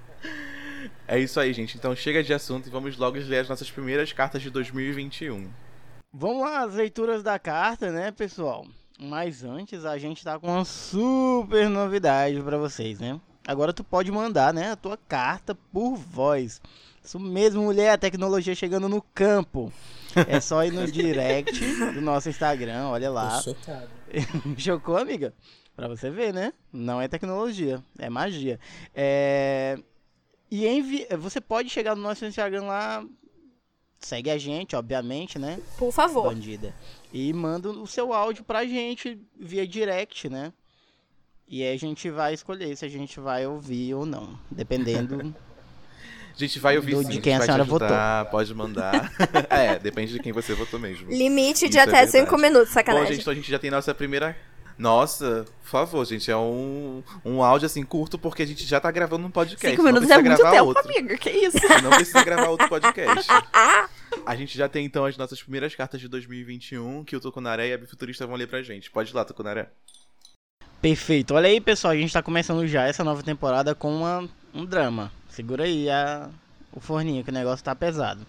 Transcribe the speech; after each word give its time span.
é 1.07 1.19
isso 1.19 1.39
aí, 1.39 1.53
gente. 1.53 1.77
Então 1.77 1.95
chega 1.95 2.23
de 2.23 2.33
assunto 2.33 2.67
e 2.67 2.69
vamos 2.69 2.97
logo 2.97 3.17
ler 3.17 3.39
as 3.39 3.49
nossas 3.49 3.69
primeiras 3.69 4.11
cartas 4.11 4.41
de 4.41 4.49
2021. 4.49 5.49
Vamos 6.13 6.41
lá, 6.41 6.63
as 6.63 6.73
leituras 6.73 7.21
da 7.21 7.37
carta, 7.37 7.91
né, 7.91 8.11
pessoal? 8.11 8.65
Mas 8.99 9.43
antes 9.43 9.85
a 9.85 9.97
gente 9.97 10.23
tá 10.23 10.39
com 10.39 10.47
uma 10.47 10.65
super 10.65 11.69
novidade 11.69 12.41
para 12.41 12.57
vocês, 12.57 12.99
né? 12.99 13.19
Agora 13.47 13.71
tu 13.71 13.83
pode 13.83 14.11
mandar, 14.11 14.53
né, 14.53 14.71
a 14.71 14.75
tua 14.75 14.97
carta 14.97 15.55
por 15.71 15.95
voz. 15.95 16.59
Isso 17.03 17.19
mesmo, 17.19 17.63
mulher, 17.63 17.91
a 17.91 17.97
tecnologia 17.97 18.55
chegando 18.55 18.89
no 18.89 19.01
campo. 19.01 19.71
É 20.27 20.41
só 20.41 20.65
ir 20.65 20.71
no 20.71 20.85
direct 20.91 21.59
do 21.93 22.01
nosso 22.01 22.27
Instagram, 22.27 22.87
olha 22.87 23.09
lá. 23.09 23.41
Chocado. 23.41 23.87
Chocou, 24.57 24.97
amiga? 24.97 25.33
Pra 25.77 25.87
você 25.87 26.09
ver, 26.09 26.33
né? 26.33 26.53
Não 26.73 26.99
é 26.99 27.07
tecnologia, 27.07 27.83
é 27.99 28.09
magia. 28.09 28.59
É... 28.95 29.77
E 30.49 30.65
envi... 30.67 31.05
você 31.19 31.39
pode 31.39 31.69
chegar 31.69 31.95
no 31.95 32.01
nosso 32.01 32.25
Instagram 32.25 32.63
lá, 32.63 33.05
segue 33.99 34.31
a 34.31 34.39
gente, 34.39 34.75
obviamente, 34.75 35.37
né? 35.37 35.59
Por 35.77 35.91
favor. 35.91 36.33
Bandida. 36.33 36.73
E 37.13 37.31
manda 37.31 37.69
o 37.69 37.85
seu 37.85 38.11
áudio 38.11 38.43
pra 38.43 38.65
gente 38.65 39.21
via 39.39 39.67
direct, 39.67 40.27
né? 40.27 40.51
E 41.47 41.61
aí 41.61 41.75
a 41.75 41.77
gente 41.77 42.09
vai 42.09 42.33
escolher 42.33 42.75
se 42.75 42.83
a 42.83 42.89
gente 42.89 43.19
vai 43.19 43.45
ouvir 43.45 43.93
ou 43.93 44.03
não, 44.03 44.37
dependendo. 44.49 45.33
A 46.35 46.39
gente 46.39 46.59
vai 46.59 46.77
ouvir 46.77 46.93
do, 46.93 47.01
sim, 47.01 47.09
de 47.09 47.19
quem 47.19 47.33
a, 47.33 47.39
a 47.39 47.41
senhora 47.41 47.63
ajudar, 47.63 48.17
votou. 48.19 48.31
Pode 48.31 48.53
mandar. 48.53 49.11
é, 49.49 49.79
depende 49.79 50.13
de 50.13 50.19
quem 50.19 50.31
você 50.31 50.53
votou 50.53 50.79
mesmo. 50.79 51.09
Limite 51.09 51.67
de 51.67 51.69
Isso 51.69 51.79
é 51.79 51.81
até 51.81 52.05
5 52.05 52.11
verdade. 52.11 52.41
minutos, 52.43 52.67
Bom, 52.67 52.73
sacanagem. 52.75 53.07
gente, 53.07 53.21
então 53.21 53.33
a 53.33 53.35
gente 53.35 53.49
já 53.49 53.57
tem 53.57 53.71
nossa 53.71 53.91
primeira. 53.95 54.37
Nossa, 54.77 55.45
por 55.63 55.67
favor, 55.69 56.05
gente, 56.05 56.29
é 56.29 56.37
um, 56.37 57.01
um 57.25 57.41
áudio 57.43 57.65
assim 57.65 57.83
curto 57.83 58.19
porque 58.19 58.43
a 58.43 58.45
gente 58.45 58.63
já 58.65 58.79
tá 58.79 58.91
gravando 58.91 59.25
um 59.25 59.31
podcast. 59.31 59.69
Cinco 59.69 59.81
não 59.81 59.91
minutos 59.91 60.09
é 60.09 60.13
precisa 60.13 60.29
muito 60.29 60.41
gravar 60.41 60.55
tempo, 60.57 60.67
outro. 60.67 60.83
amiga. 60.91 61.17
Que 61.17 61.29
isso? 61.31 61.57
Não 61.83 61.89
precisa 61.89 62.23
gravar 62.23 62.47
outro 62.49 62.69
podcast. 62.69 63.27
A 64.25 64.35
gente 64.35 64.57
já 64.57 64.67
tem 64.69 64.85
então 64.85 65.05
as 65.05 65.17
nossas 65.17 65.41
primeiras 65.41 65.73
cartas 65.75 65.99
de 66.01 66.07
2021 66.07 67.03
que 67.03 67.15
o 67.15 67.19
Tucunaré 67.19 67.69
e 67.69 67.73
a 67.73 67.77
Bifuturista 67.77 68.25
vão 68.27 68.35
ler 68.35 68.47
pra 68.47 68.61
gente. 68.61 68.89
Pode 68.91 69.11
ir 69.11 69.15
lá, 69.15 69.23
Tucunaré. 69.25 69.69
Perfeito. 70.81 71.33
Olha 71.33 71.47
aí, 71.49 71.59
pessoal, 71.59 71.93
a 71.93 71.97
gente 71.97 72.13
tá 72.13 72.21
começando 72.21 72.65
já 72.67 72.83
essa 72.87 73.03
nova 73.03 73.23
temporada 73.23 73.73
com 73.73 73.91
uma, 73.95 74.27
um 74.53 74.65
drama. 74.65 75.11
Segura 75.29 75.63
aí 75.63 75.89
a, 75.89 76.29
o 76.71 76.79
forninho, 76.79 77.23
que 77.23 77.29
o 77.29 77.33
negócio 77.33 77.63
tá 77.65 77.73
pesado. 77.75 78.25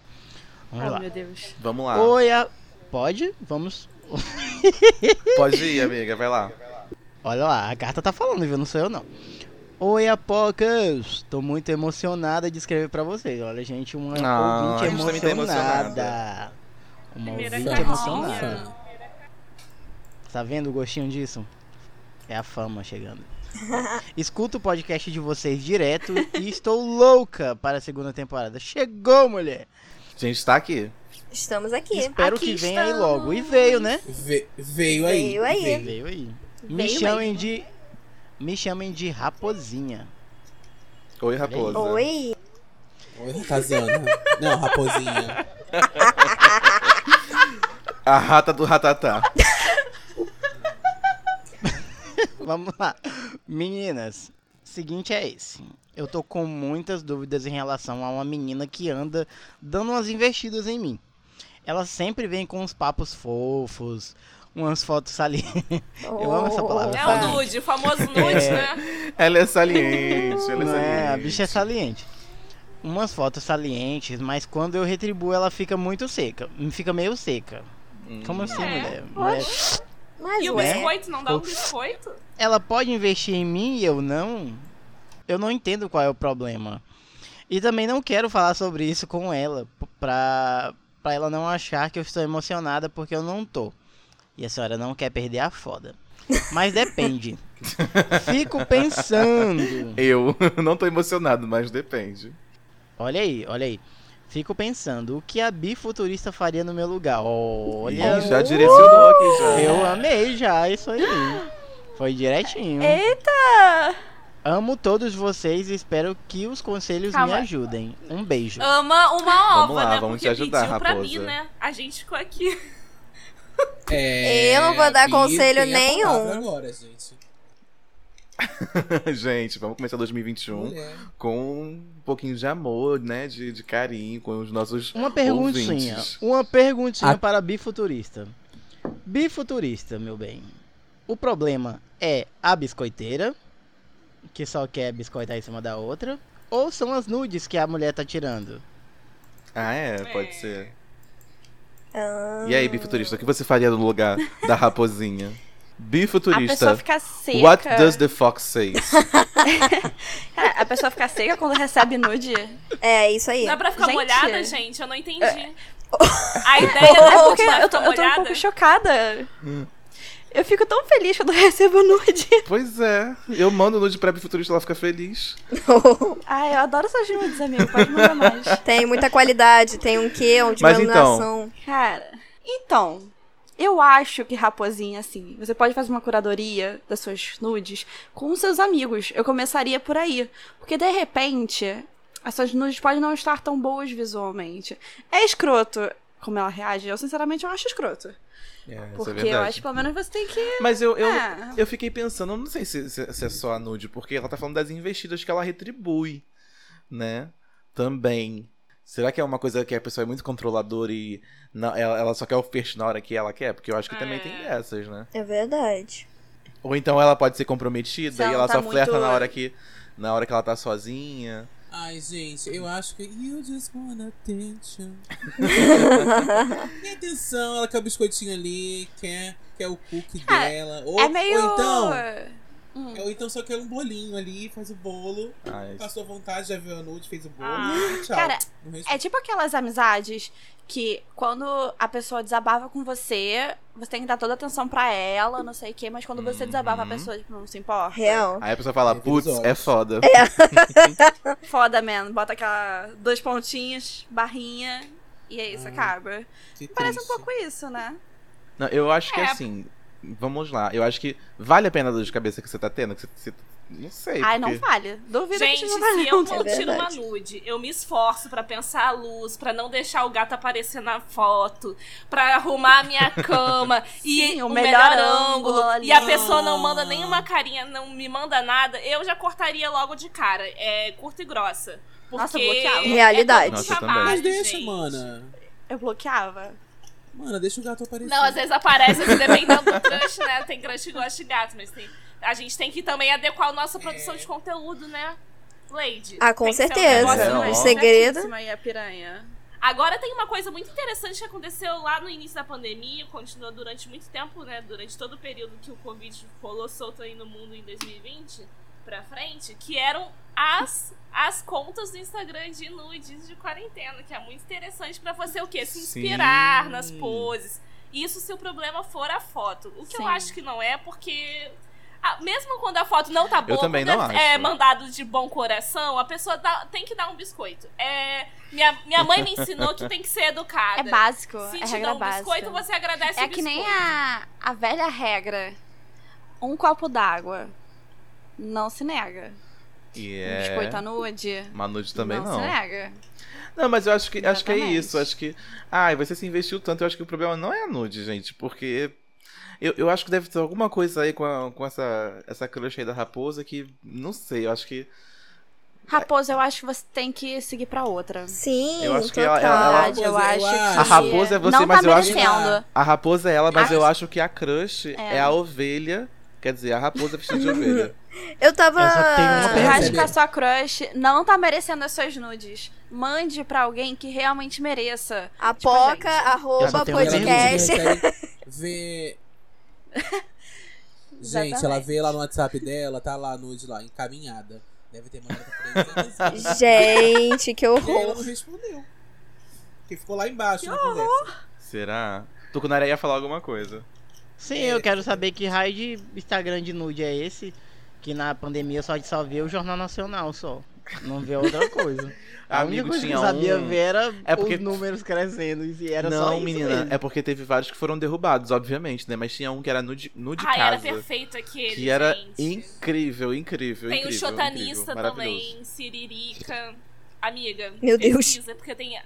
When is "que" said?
32.47-32.55, 58.65-58.89, 91.89-91.97, 105.25-105.41, 116.27-116.47, 144.33-144.45, 147.47-147.57, 153.19-153.25, 184.23-184.35, 199.57-199.61, 200.27-200.57, 205.23-205.31, 209.11-209.21, 209.63-209.75, 213.01-213.15, 213.89-213.95, 219.27-219.53, 220.25-220.33, 222.95-223.03, 240.69-241.01, 244.01-244.07, 256.55-256.67, 259.13-259.19, 261.01-261.17, 262.41-262.49, 262.95-263.01, 265.61-265.69, 290.85-290.91, 292.71-292.83, 301.19-301.25, 305.61-305.69, 309.55-309.77, 314.01-314.13, 319.85-319.97, 320.33-320.41, 326.85-326.95, 329.75-329.87, 330.01-330.07, 333.29-333.41, 344.09-344.25, 344.45-344.51, 345.17-345.35, 346.95-347.03, 350.05-350.11, 353.43-353.67, 354.67-354.87, 356.59-356.65, 357.11-357.41, 359.11-359.19, 360.39-360.59, 364.07-364.19, 373.95-374.09, 387.53-387.65, 395.31-395.45, 398.01-398.13, 403.01-403.07, 407.69-407.77, 409.61-409.69, 411.75-411.89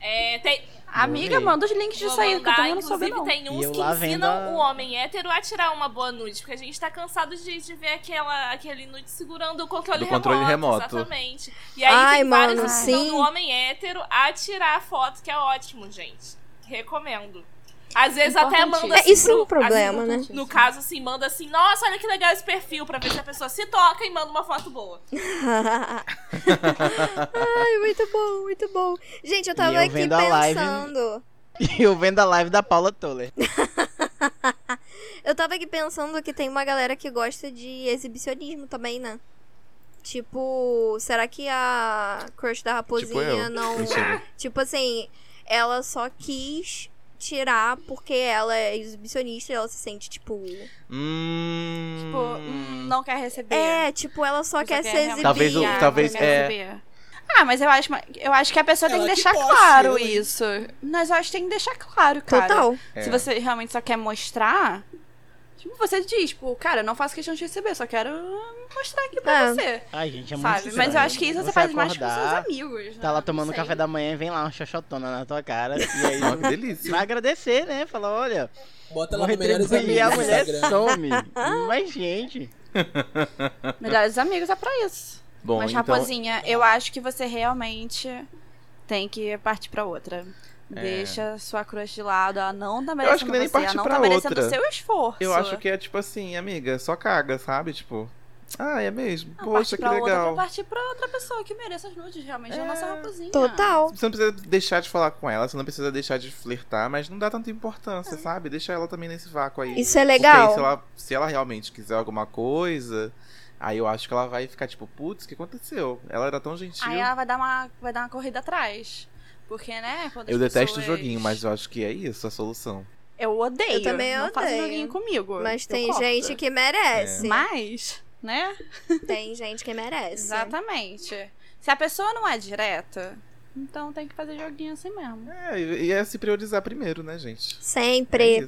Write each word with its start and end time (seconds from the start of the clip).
É, 0.00 0.38
tem 0.38 0.62
Amiga, 0.92 1.38
ver. 1.38 1.44
manda 1.44 1.64
os 1.66 1.70
links 1.70 1.98
disso 1.98 2.20
aí, 2.20 2.30
que 2.30 2.34
eu 2.34 2.38
mandar, 2.38 2.56
também 2.56 2.74
não 2.74 2.82
soube 2.82 3.06
inclusive, 3.08 3.16
não. 3.44 3.46
tem 3.46 3.48
uns 3.48 3.70
que 3.70 3.80
ensinam 3.80 4.28
a- 4.28 4.50
o 4.50 4.54
homem 4.56 4.96
hétero 4.98 5.30
a 5.30 5.40
tirar 5.40 5.72
uma 5.72 5.88
boa 5.88 6.10
nude. 6.10 6.40
Porque 6.40 6.52
a 6.54 6.56
gente 6.56 6.80
tá 6.80 6.90
cansado 6.90 7.36
de, 7.36 7.60
de 7.60 7.74
ver 7.76 7.92
aquela, 7.94 8.50
aquele 8.50 8.86
nude 8.86 9.08
segurando 9.08 9.62
o 9.62 9.68
controle 9.68 10.00
Do 10.00 10.08
controle 10.08 10.44
remoto. 10.44 10.78
Exatamente. 10.96 11.54
E 11.76 11.84
aí 11.84 11.94
Ai, 11.94 12.18
tem 12.20 12.28
vários 12.28 12.56
mano, 12.56 12.68
que 12.68 12.74
ensinam 12.74 13.00
sim. 13.04 13.10
do 13.10 13.16
homem 13.18 13.52
hétero 13.52 14.02
a 14.10 14.32
tirar 14.32 14.76
a 14.78 14.80
foto, 14.80 15.22
que 15.22 15.30
é 15.30 15.36
ótimo, 15.38 15.90
gente. 15.92 16.36
Recomendo. 16.66 17.44
Às 17.94 18.14
vezes 18.14 18.36
até 18.36 18.64
manda 18.64 18.94
É, 18.96 19.00
assim 19.00 19.12
isso 19.12 19.30
é 19.30 19.34
um 19.34 19.38
pro- 19.46 19.58
problema, 19.60 20.02
assim, 20.04 20.16
né? 20.16 20.26
No 20.30 20.46
caso, 20.46 20.78
assim, 20.78 21.00
manda 21.00 21.26
assim, 21.26 21.48
nossa, 21.48 21.86
olha 21.86 21.98
que 21.98 22.06
legal 22.06 22.32
esse 22.32 22.44
perfil, 22.44 22.86
pra 22.86 22.98
ver 22.98 23.10
se 23.12 23.18
a 23.18 23.22
pessoa 23.22 23.48
se 23.48 23.66
toca 23.66 24.04
e 24.04 24.10
manda 24.10 24.30
uma 24.30 24.44
foto 24.44 24.70
boa. 24.70 25.00
Ai, 27.34 27.78
muito 27.80 28.08
bom, 28.12 28.42
muito 28.42 28.68
bom. 28.72 28.94
Gente, 29.24 29.48
eu 29.48 29.54
tava 29.54 29.74
eu 29.74 29.80
aqui 29.82 30.06
live- 30.06 30.54
pensando. 30.54 31.22
E 31.58 31.82
eu 31.82 31.96
vendo 31.96 32.18
a 32.20 32.24
live 32.24 32.50
da 32.50 32.62
Paula 32.62 32.92
Toller. 32.92 33.32
Eu 35.22 35.34
tava 35.34 35.54
aqui 35.54 35.66
pensando 35.66 36.22
que 36.22 36.32
tem 36.32 36.48
uma 36.48 36.64
galera 36.64 36.96
que 36.96 37.10
gosta 37.10 37.50
de 37.52 37.86
exibicionismo 37.88 38.66
também, 38.66 38.98
né? 38.98 39.20
Tipo, 40.02 40.96
será 40.98 41.28
que 41.28 41.46
a 41.46 42.26
crush 42.36 42.62
da 42.62 42.70
Tipo 42.82 42.94
raposinha 42.96 43.44
eu. 43.44 43.50
não. 43.50 43.76
Tipo 44.38 44.60
assim, 44.62 45.08
ela 45.44 45.82
só 45.82 46.08
quis 46.08 46.88
tirar 47.20 47.76
porque 47.86 48.14
ela 48.14 48.56
é 48.56 48.76
exibicionista 48.76 49.52
e 49.52 49.54
ela 49.54 49.68
se 49.68 49.76
sente, 49.76 50.08
tipo. 50.10 50.42
Hum... 50.90 51.96
Tipo, 52.00 52.18
hum, 52.18 52.86
não 52.88 53.04
quer 53.04 53.16
receber. 53.18 53.54
É, 53.54 53.92
tipo, 53.92 54.24
ela 54.24 54.42
só 54.42 54.58
Você 54.58 54.64
quer 54.66 54.82
quer 54.82 54.90
se 54.90 54.96
realmente 54.96 55.10
exibir. 55.10 55.22
Talvez 55.22 55.56
o- 55.56 55.64
Ah, 55.64 55.76
talvez- 55.78 56.14
é- 56.14 56.42
receber. 56.48 56.76
Ah, 57.32 57.44
mas 57.44 57.60
eu 57.60 57.68
acho, 57.70 57.88
eu 58.18 58.32
acho 58.32 58.52
que 58.52 58.58
a 58.58 58.64
pessoa 58.64 58.90
tem 58.90 58.98
Ela 58.98 59.08
que 59.08 59.14
que 59.14 59.22
deixar 59.22 59.32
poste, 59.32 59.48
claro 59.50 59.96
hein? 59.98 60.16
isso. 60.16 60.44
Mas 60.82 61.10
eu 61.10 61.16
acho 61.16 61.30
que 61.30 61.36
tem 61.36 61.44
que 61.44 61.50
deixar 61.50 61.76
claro, 61.76 62.20
cara. 62.22 62.48
Total. 62.48 62.76
É. 62.92 63.02
Se 63.02 63.10
você 63.10 63.38
realmente 63.38 63.72
só 63.72 63.80
quer 63.80 63.96
mostrar, 63.96 64.82
tipo, 65.60 65.76
você 65.76 66.00
diz, 66.04 66.30
tipo, 66.30 66.54
cara, 66.56 66.82
não 66.82 66.94
faço 66.94 67.14
questão 67.14 67.34
de 67.34 67.40
receber, 67.42 67.74
só 67.74 67.86
quero 67.86 68.10
mostrar 68.74 69.04
aqui 69.04 69.20
pra 69.20 69.32
É. 69.40 69.52
você. 69.54 69.82
Ai, 69.92 70.10
gente, 70.10 70.34
é 70.34 70.36
muito 70.36 70.48
sabe? 70.62 70.76
Mas 70.76 70.94
eu 70.94 71.00
acho 71.00 71.18
que 71.18 71.26
isso 71.26 71.42
você, 71.42 71.52
faz 71.52 71.72
mais 71.72 71.96
com 71.96 72.04
acordar, 72.04 72.42
seus 72.42 72.46
amigos. 72.46 72.96
Tá 72.96 73.08
né? 73.08 73.12
lá 73.14 73.22
tomando 73.22 73.46
Não 73.48 73.54
sei. 73.54 73.62
café 73.62 73.74
da 73.74 73.86
manhã 73.86 74.12
e 74.12 74.16
vem 74.16 74.30
lá 74.30 74.42
uma 74.42 74.50
xoxotona 74.50 75.10
na 75.18 75.24
tua 75.24 75.42
cara. 75.42 75.76
E 75.78 75.82
aí 76.06 76.36
delícia. 76.36 76.90
vai 76.90 77.00
agradecer, 77.00 77.66
né? 77.66 77.86
Fala, 77.86 78.10
olha, 78.10 78.50
Bota 78.90 79.16
lá 79.16 79.26
no 79.26 79.36
Melhores 79.38 79.72
Amigos 79.72 80.00
a 80.00 80.10
no 80.10 80.16
mulher 80.16 80.46
some. 80.68 81.08
Mas, 81.68 81.92
gente, 81.92 82.50
Melhores 83.80 84.18
amigos 84.18 84.48
é 84.50 84.56
pra 84.56 84.70
isso. 84.84 85.22
Bom, 85.42 85.58
Mas, 85.58 85.70
então... 85.70 85.82
raposinha, 85.82 86.42
eu 86.44 86.62
acho 86.62 86.92
que 86.92 87.00
você 87.00 87.26
realmente 87.26 88.08
tem 88.86 89.08
que 89.08 89.38
partir 89.38 89.68
pra 89.70 89.84
outra. 89.84 90.26
É. 90.74 90.80
Deixa 90.80 91.36
sua 91.38 91.64
crush 91.64 91.94
de 91.94 92.02
lado, 92.02 92.38
ela 92.38 92.52
não 92.52 92.84
tá 92.84 92.92
acho 92.92 92.96
merecendo 92.96 93.32
que 93.32 93.38
nem 93.38 93.48
você, 93.48 93.52
partir 93.52 93.66
ela 93.66 93.74
não 93.76 93.84
pra 93.84 93.94
tá 93.94 94.00
merecendo 94.00 94.40
outra. 94.40 94.46
o 94.46 94.50
seu 94.50 94.68
esforço. 94.70 95.16
Eu 95.20 95.34
acho 95.34 95.56
que 95.58 95.68
é 95.68 95.76
tipo 95.76 95.98
assim, 95.98 96.36
amiga, 96.36 96.78
só 96.78 96.94
caga, 96.94 97.38
sabe? 97.38 97.72
Tipo, 97.72 98.08
ah, 98.58 98.80
é 98.82 98.90
mesmo? 98.90 99.34
Não, 99.38 99.44
Poxa, 99.44 99.76
que 99.76 99.84
outra 99.84 99.98
legal. 100.04 100.34
pra 100.34 100.42
partir 100.44 100.64
pra 100.64 100.80
outra 100.90 101.08
pessoa 101.08 101.42
que 101.44 101.54
mereça 101.54 101.88
as 101.88 101.96
nudes, 101.96 102.24
realmente, 102.24 102.58
é 102.58 102.62
a 102.62 102.64
nossa 102.64 102.86
raposinha. 102.86 103.30
Total. 103.30 103.88
Você 103.88 104.04
não 104.06 104.10
precisa 104.10 104.32
deixar 104.48 104.80
de 104.80 104.88
falar 104.88 105.10
com 105.12 105.28
ela, 105.30 105.48
você 105.48 105.56
não 105.56 105.64
precisa 105.64 105.90
deixar 105.92 106.18
de 106.18 106.30
flertar, 106.30 106.88
mas 106.90 107.08
não 107.08 107.18
dá 107.18 107.30
tanta 107.30 107.50
importância, 107.50 108.14
É. 108.14 108.18
sabe? 108.18 108.48
Deixa 108.48 108.72
ela 108.72 108.86
também 108.88 109.08
nesse 109.08 109.28
vácuo 109.28 109.62
aí. 109.62 109.80
Isso 109.80 109.98
é 109.98 110.02
Porque 110.02 110.12
aí, 110.12 110.18
legal. 110.18 110.52
se 110.54 110.58
ela, 110.58 110.84
se 110.96 111.14
ela 111.14 111.26
realmente 111.26 111.70
quiser 111.72 111.94
alguma 111.94 112.26
coisa, 112.26 113.12
aí 113.58 113.78
eu 113.78 113.86
acho 113.86 114.08
que 114.08 114.14
ela 114.14 114.26
vai 114.26 114.46
ficar 114.48 114.66
tipo, 114.66 114.86
putz, 114.86 115.24
o 115.24 115.28
que 115.28 115.34
aconteceu? 115.34 116.00
Ela 116.08 116.26
era 116.26 116.40
tão 116.40 116.56
gentil. 116.56 116.82
Aí 116.88 116.98
ela 116.98 117.14
vai 117.14 117.26
dar 117.26 117.36
uma, 117.36 117.68
vai 117.80 117.92
dar 117.92 118.00
uma 118.02 118.08
corrida 118.08 118.40
atrás. 118.40 119.08
Porque, 119.50 119.72
né, 119.80 120.12
Eu 120.28 120.38
detesto 120.38 120.76
o 120.76 120.80
pessoas- 120.80 120.86
joguinho, 120.86 121.18
mas 121.18 121.42
eu 121.42 121.50
acho 121.50 121.68
que 121.68 121.84
é 121.84 121.90
isso 121.90 122.24
a 122.24 122.30
solução. 122.30 122.86
Eu 123.18 123.36
odeio. 123.36 123.72
Eu 123.72 123.82
também 123.82 124.16
não 124.16 124.28
odeio. 124.28 124.62
joguinho 124.62 124.86
comigo. 124.86 125.40
Mas 125.42 125.66
tem 125.66 125.88
corto. 125.88 126.00
gente 126.04 126.36
que 126.36 126.48
merece. 126.48 127.26
Mas, 127.26 128.00
né? 128.22 128.56
Tem 129.08 129.34
gente 129.34 129.64
que 129.64 129.74
merece. 129.74 130.22
Exatamente. 130.22 131.28
Se 131.60 131.68
a 131.68 131.74
pessoa 131.74 132.14
não 132.14 132.26
é 132.28 132.38
direta, 132.38 133.18
então 133.56 133.92
tem 133.92 134.06
que 134.06 134.14
fazer 134.14 134.38
joguinho 134.38 134.72
assim 134.72 134.94
mesmo. 134.94 135.28
É, 135.32 135.60
e 135.60 135.90
é 135.90 136.04
se 136.04 136.16
priorizar 136.16 136.62
primeiro, 136.62 137.02
né, 137.02 137.18
gente? 137.18 137.56
É 137.58 137.62
Sempre. 137.62 138.46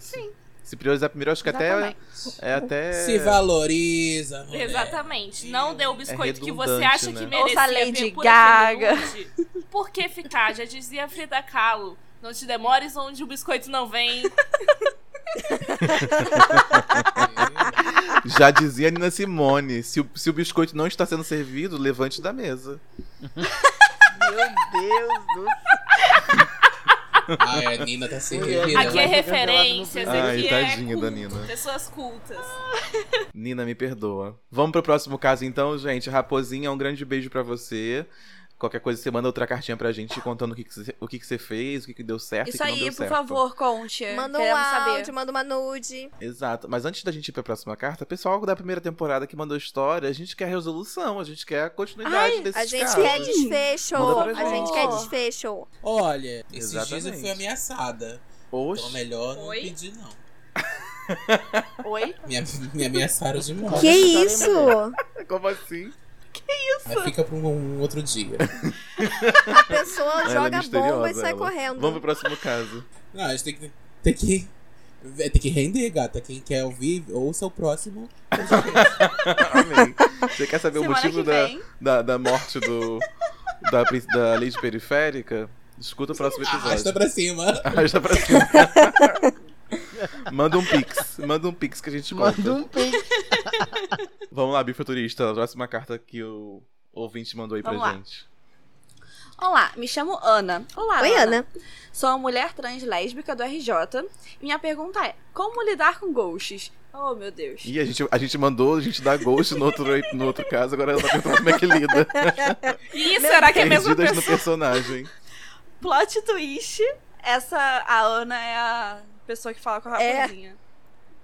Se 0.62 0.76
priorizar 0.76 1.10
primeiro, 1.10 1.32
acho 1.32 1.42
que 1.42 1.50
até 1.50 1.94
é 2.40 2.54
até 2.54 2.92
Se 2.92 3.18
valoriza, 3.18 4.44
mulher. 4.44 4.62
Exatamente. 4.62 5.48
Não 5.48 5.74
dê 5.74 5.86
o 5.86 5.94
biscoito 5.94 6.40
que 6.40 6.52
você 6.52 6.84
acha 6.84 7.12
que 7.12 7.26
né? 7.26 7.26
merecia. 7.26 7.60
Ouça 7.60 7.66
Lady 7.66 8.10
por 8.12 8.24
Gaga. 8.24 8.94
nude. 8.94 9.28
Por 9.70 9.90
que 9.90 10.08
ficar? 10.08 10.54
Já 10.54 10.64
dizia 10.64 11.08
Frida 11.08 11.42
Kahlo. 11.42 11.98
Não 12.22 12.32
te 12.32 12.46
demores 12.46 12.96
onde 12.96 13.22
o 13.24 13.26
biscoito 13.26 13.68
não 13.68 13.88
vem. 13.88 14.22
Já 18.38 18.50
dizia 18.50 18.88
a 18.88 18.90
Nina 18.90 19.10
Simone, 19.10 19.82
se 19.82 20.00
o, 20.00 20.08
se 20.14 20.30
o 20.30 20.32
biscoito 20.32 20.76
não 20.76 20.86
está 20.86 21.04
sendo 21.04 21.24
servido, 21.24 21.76
levante 21.78 22.20
da 22.22 22.32
mesa. 22.32 22.80
meu 23.20 24.36
Deus 24.72 25.24
do 25.34 25.46
Ai, 27.38 27.66
a 27.66 27.84
Nina 27.84 28.08
tá 28.08 28.20
se 28.20 28.36
revirando. 28.36 28.78
Aqui 28.78 28.98
é 28.98 29.06
referências, 29.06 30.04
no 30.06 30.12
Ai, 30.12 30.38
aqui 30.38 30.48
tadinha 30.48 30.94
é 30.94 31.00
da 31.00 31.10
Nina. 31.10 31.46
Pessoas 31.46 31.88
cultas. 31.88 32.44
Nina, 33.34 33.64
me 33.64 33.74
perdoa. 33.74 34.38
Vamos 34.50 34.72
pro 34.72 34.82
próximo 34.82 35.18
caso 35.18 35.44
então, 35.44 35.76
gente. 35.78 36.10
Raposinha, 36.10 36.70
um 36.70 36.78
grande 36.78 37.04
beijo 37.04 37.30
pra 37.30 37.42
você. 37.42 38.06
Qualquer 38.62 38.78
coisa, 38.78 39.02
você 39.02 39.10
manda 39.10 39.26
outra 39.28 39.44
cartinha 39.44 39.76
pra 39.76 39.90
gente 39.90 40.20
contando 40.20 40.52
o 40.52 40.54
que, 40.54 40.62
que, 40.62 40.72
você, 40.72 40.94
o 41.00 41.08
que, 41.08 41.18
que 41.18 41.26
você 41.26 41.36
fez, 41.36 41.82
o 41.82 41.86
que, 41.88 41.94
que 41.94 42.02
deu 42.04 42.16
certo 42.16 42.46
Isso 42.50 42.58
o 42.58 42.60
que 42.60 42.64
não 42.70 42.72
aí, 42.74 42.78
deu 42.84 42.92
por 42.92 42.96
certo. 42.98 43.10
favor, 43.10 43.56
conte. 43.56 44.06
Manda 44.14 44.38
um 44.38 44.56
áudio, 44.56 45.06
saber. 45.06 45.12
manda 45.12 45.32
uma 45.32 45.42
nude. 45.42 46.08
Exato. 46.20 46.68
Mas 46.70 46.84
antes 46.84 47.02
da 47.02 47.10
gente 47.10 47.26
ir 47.26 47.32
pra 47.32 47.42
próxima 47.42 47.76
carta, 47.76 48.06
pessoal 48.06 48.40
da 48.46 48.54
primeira 48.54 48.80
temporada 48.80 49.26
que 49.26 49.34
mandou 49.34 49.56
história, 49.56 50.08
a 50.08 50.12
gente 50.12 50.36
quer 50.36 50.46
resolução, 50.48 51.18
a 51.18 51.24
gente 51.24 51.44
quer 51.44 51.64
a 51.64 51.70
continuidade 51.70 52.16
Ai, 52.36 52.40
desses 52.40 52.62
A 52.62 52.64
gente 52.64 52.82
casos. 52.84 53.02
quer 53.02 53.18
desfecho. 53.18 53.96
Pra 53.96 54.22
A 54.22 54.44
gente 54.44 54.66
gente. 54.68 54.72
quer 54.72 54.86
desfecho. 54.90 55.66
Olha, 55.82 56.46
esses 56.52 56.70
dias 56.70 56.88
eu 56.92 56.96
Exatamente. 56.98 57.20
fui 57.20 57.30
ameaçada. 57.30 58.20
Oxe. 58.52 58.80
Então 58.82 58.92
melhor 58.92 59.34
não 59.34 59.46
Oi? 59.46 59.60
pedir, 59.60 59.92
não. 59.96 60.08
Oi? 61.90 62.14
Me, 62.28 62.44
me 62.74 62.86
ameaçaram 62.86 63.40
de 63.40 63.54
morte. 63.54 63.80
Que 63.80 63.88
isso? 63.90 64.46
Como 65.26 65.48
assim? 65.48 65.92
Aí 66.84 67.02
fica 67.04 67.22
pra 67.24 67.34
um, 67.36 67.46
um 67.46 67.80
outro 67.80 68.02
dia. 68.02 68.36
A 69.54 69.64
pessoa 69.64 70.10
Ela 70.22 70.30
é 70.30 70.32
joga 70.32 70.58
misteriosa, 70.58 70.92
bomba 70.94 71.10
e 71.10 71.14
sai 71.14 71.30
ela. 71.30 71.38
correndo. 71.38 71.80
Vamos 71.80 72.00
pro 72.00 72.00
próximo 72.00 72.36
caso. 72.36 72.84
Não, 73.14 73.24
a 73.24 73.30
gente 73.30 73.44
tem 73.44 73.54
que. 73.54 73.70
Tem 74.02 74.14
que, 74.14 74.48
tem 75.16 75.30
que 75.30 75.48
render, 75.48 75.88
gata. 75.90 76.20
Quem 76.20 76.40
quer 76.40 76.64
ouvir, 76.64 77.04
ouça 77.10 77.46
o 77.46 77.50
próximo. 77.50 78.08
Amei. 79.52 79.94
Você 80.28 80.46
quer 80.46 80.58
saber 80.58 80.78
o 80.80 80.82
Semana 80.82 81.00
motivo 81.00 81.22
que 81.22 81.30
da, 81.30 81.50
da, 81.80 82.02
da 82.02 82.18
morte 82.18 82.58
do, 82.58 82.98
da, 83.70 83.84
da 83.84 84.34
lei 84.34 84.50
de 84.50 84.60
periférica? 84.60 85.48
Escuta 85.78 86.12
o 86.12 86.16
próximo 86.16 86.42
episódio. 86.44 86.66
Arrasta 86.66 86.92
pra 86.92 87.08
cima. 87.08 87.44
Arrasta 87.64 88.00
pra 88.00 88.14
cima. 88.16 88.48
Manda 90.32 90.58
um 90.58 90.64
pix. 90.64 91.18
Manda 91.18 91.48
um 91.48 91.52
pix 91.52 91.80
que 91.80 91.88
a 91.88 91.92
gente 91.92 92.14
conta. 92.14 92.36
Manda 92.38 92.54
um 92.54 92.62
pix. 92.64 92.98
Vamos 94.30 94.54
lá, 94.54 94.62
bifuturista. 94.62 95.30
A 95.30 95.34
próxima 95.34 95.66
carta 95.68 95.98
que 95.98 96.22
o 96.22 96.62
ouvinte 96.92 97.36
mandou 97.36 97.56
aí 97.56 97.62
pra 97.62 97.72
Vamos 97.72 97.86
lá. 97.86 97.94
gente. 97.94 98.26
Olá, 99.38 99.72
me 99.76 99.88
chamo 99.88 100.18
Ana. 100.22 100.64
Olá, 100.76 101.00
Oi, 101.00 101.14
Ana. 101.16 101.46
Sou 101.92 102.08
uma 102.10 102.18
mulher 102.18 102.52
trans 102.52 102.82
lésbica 102.82 103.34
do 103.34 103.42
RJ. 103.42 104.08
Minha 104.40 104.58
pergunta 104.58 105.04
é: 105.04 105.16
como 105.34 105.62
lidar 105.64 105.98
com 105.98 106.12
ghosts? 106.12 106.70
Oh, 106.94 107.14
meu 107.14 107.32
Deus. 107.32 107.62
E 107.64 107.80
a 107.80 107.84
gente, 107.84 108.06
a 108.10 108.18
gente 108.18 108.36
mandou, 108.36 108.76
a 108.76 108.80
gente 108.80 109.00
dá 109.00 109.16
ghost 109.16 109.54
no 109.54 109.64
outro, 109.64 109.86
no 110.12 110.26
outro 110.26 110.44
caso, 110.48 110.74
agora 110.74 110.92
ela 110.92 111.00
tá 111.00 111.08
perguntando 111.08 111.36
como 111.38 111.48
é 111.48 111.58
que 111.58 111.66
lida. 111.66 112.06
Ih, 112.92 113.20
será 113.20 113.52
que 113.52 113.60
é 113.60 113.62
a 113.62 113.66
mesma 113.66 113.96
Perdidas 113.96 114.16
no 114.16 114.22
personagem. 114.22 115.08
Plot 115.80 116.22
twist: 116.22 116.82
essa, 117.22 117.58
a 117.58 118.00
Ana 118.02 118.38
é 118.38 118.56
a 118.56 119.02
pessoa 119.26 119.54
que 119.54 119.60
fala 119.60 119.80
com 119.80 119.88
a 119.88 120.02
É. 120.02 120.54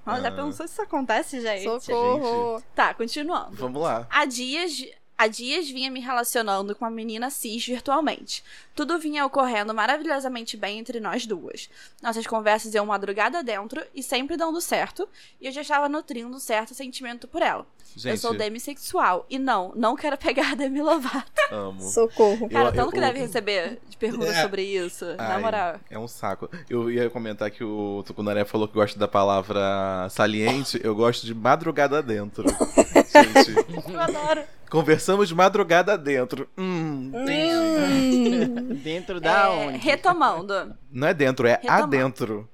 Nossa, 0.08 0.22
já 0.22 0.28
Ah. 0.28 0.32
pensou 0.32 0.66
se 0.66 0.72
isso 0.72 0.82
acontece, 0.82 1.40
gente? 1.40 1.64
Socorro. 1.64 2.62
Tá, 2.74 2.94
continuando. 2.94 3.56
Vamos 3.56 3.82
lá. 3.82 4.06
Há 4.10 4.24
dias, 4.24 4.72
há 5.18 5.26
dias 5.26 5.68
vinha 5.68 5.90
me 5.90 5.98
relacionando 6.00 6.75
com 6.75 6.84
uma 6.84 6.90
menina 6.90 7.28
cis 7.28 7.66
virtualmente. 7.66 8.42
Tudo 8.75 8.98
vinha 8.98 9.26
ocorrendo 9.26 9.75
maravilhosamente 9.75 10.56
bem 10.56 10.78
entre 10.78 11.00
nós 11.00 11.26
duas. 11.26 11.68
Nossas 12.00 12.26
conversas 12.26 12.72
iam 12.75 12.87
madrugada 12.87 13.42
dentro 13.42 13.82
e 13.94 14.02
sempre 14.02 14.37
dando 14.37 14.60
certo, 14.60 15.08
e 15.40 15.46
eu 15.46 15.52
já 15.52 15.60
estava 15.62 15.88
nutrindo 15.88 16.34
um 16.34 16.38
certo 16.38 16.72
sentimento 16.75 17.26
por 17.26 17.42
ela. 17.42 17.66
Gente, 17.96 18.12
eu 18.12 18.16
sou 18.18 18.34
demissexual 18.37 19.26
e 19.28 19.38
não, 19.38 19.72
não 19.75 19.96
quero 19.96 20.16
pegar 20.16 20.52
a 20.52 20.54
Demi 20.54 20.80
Lovato. 20.80 21.32
amo. 21.50 21.80
Socorro. 21.82 22.48
Cara, 22.48 22.68
Eu- 22.68 22.72
tanto 22.75 22.90
que 22.92 22.98
eu- 22.98 23.02
deve 23.02 23.18
receber 23.18 23.80
de 23.88 23.96
perguntas 23.96 24.37
É. 24.37 24.42
sobre 24.42 24.62
isso, 24.62 25.04
na 25.16 25.34
Ai, 25.34 25.40
moral. 25.42 25.80
É 25.90 25.98
um 25.98 26.06
saco. 26.06 26.48
Eu 26.70 26.90
ia 26.90 27.10
comentar 27.10 27.50
que 27.50 27.64
o 27.64 28.04
Tucunaré 28.06 28.44
falou 28.44 28.68
que 28.68 28.75
gosta 28.75 28.98
da 28.98 29.08
palavra 29.08 30.06
saliente. 30.10 30.78
Eu 30.84 30.94
gosto 30.94 31.26
de 31.26 31.34
madrugada 31.34 32.00
dentro. 32.02 32.44
Gente, 33.25 33.90
Eu 33.92 34.00
adoro. 34.00 34.42
conversamos 34.70 35.28
de 35.28 35.34
madrugada 35.34 35.96
dentro. 35.98 36.48
Hum, 36.56 37.10
entendi. 37.14 38.75
Dentro 38.75 39.20
da 39.20 39.44
É, 39.44 39.48
onde? 39.48 39.78
retomando. 39.78 40.76
Não 40.90 41.08
é 41.08 41.14
dentro, 41.14 41.46
é 41.46 41.52
Retomar. 41.54 41.82
adentro. 41.82 42.48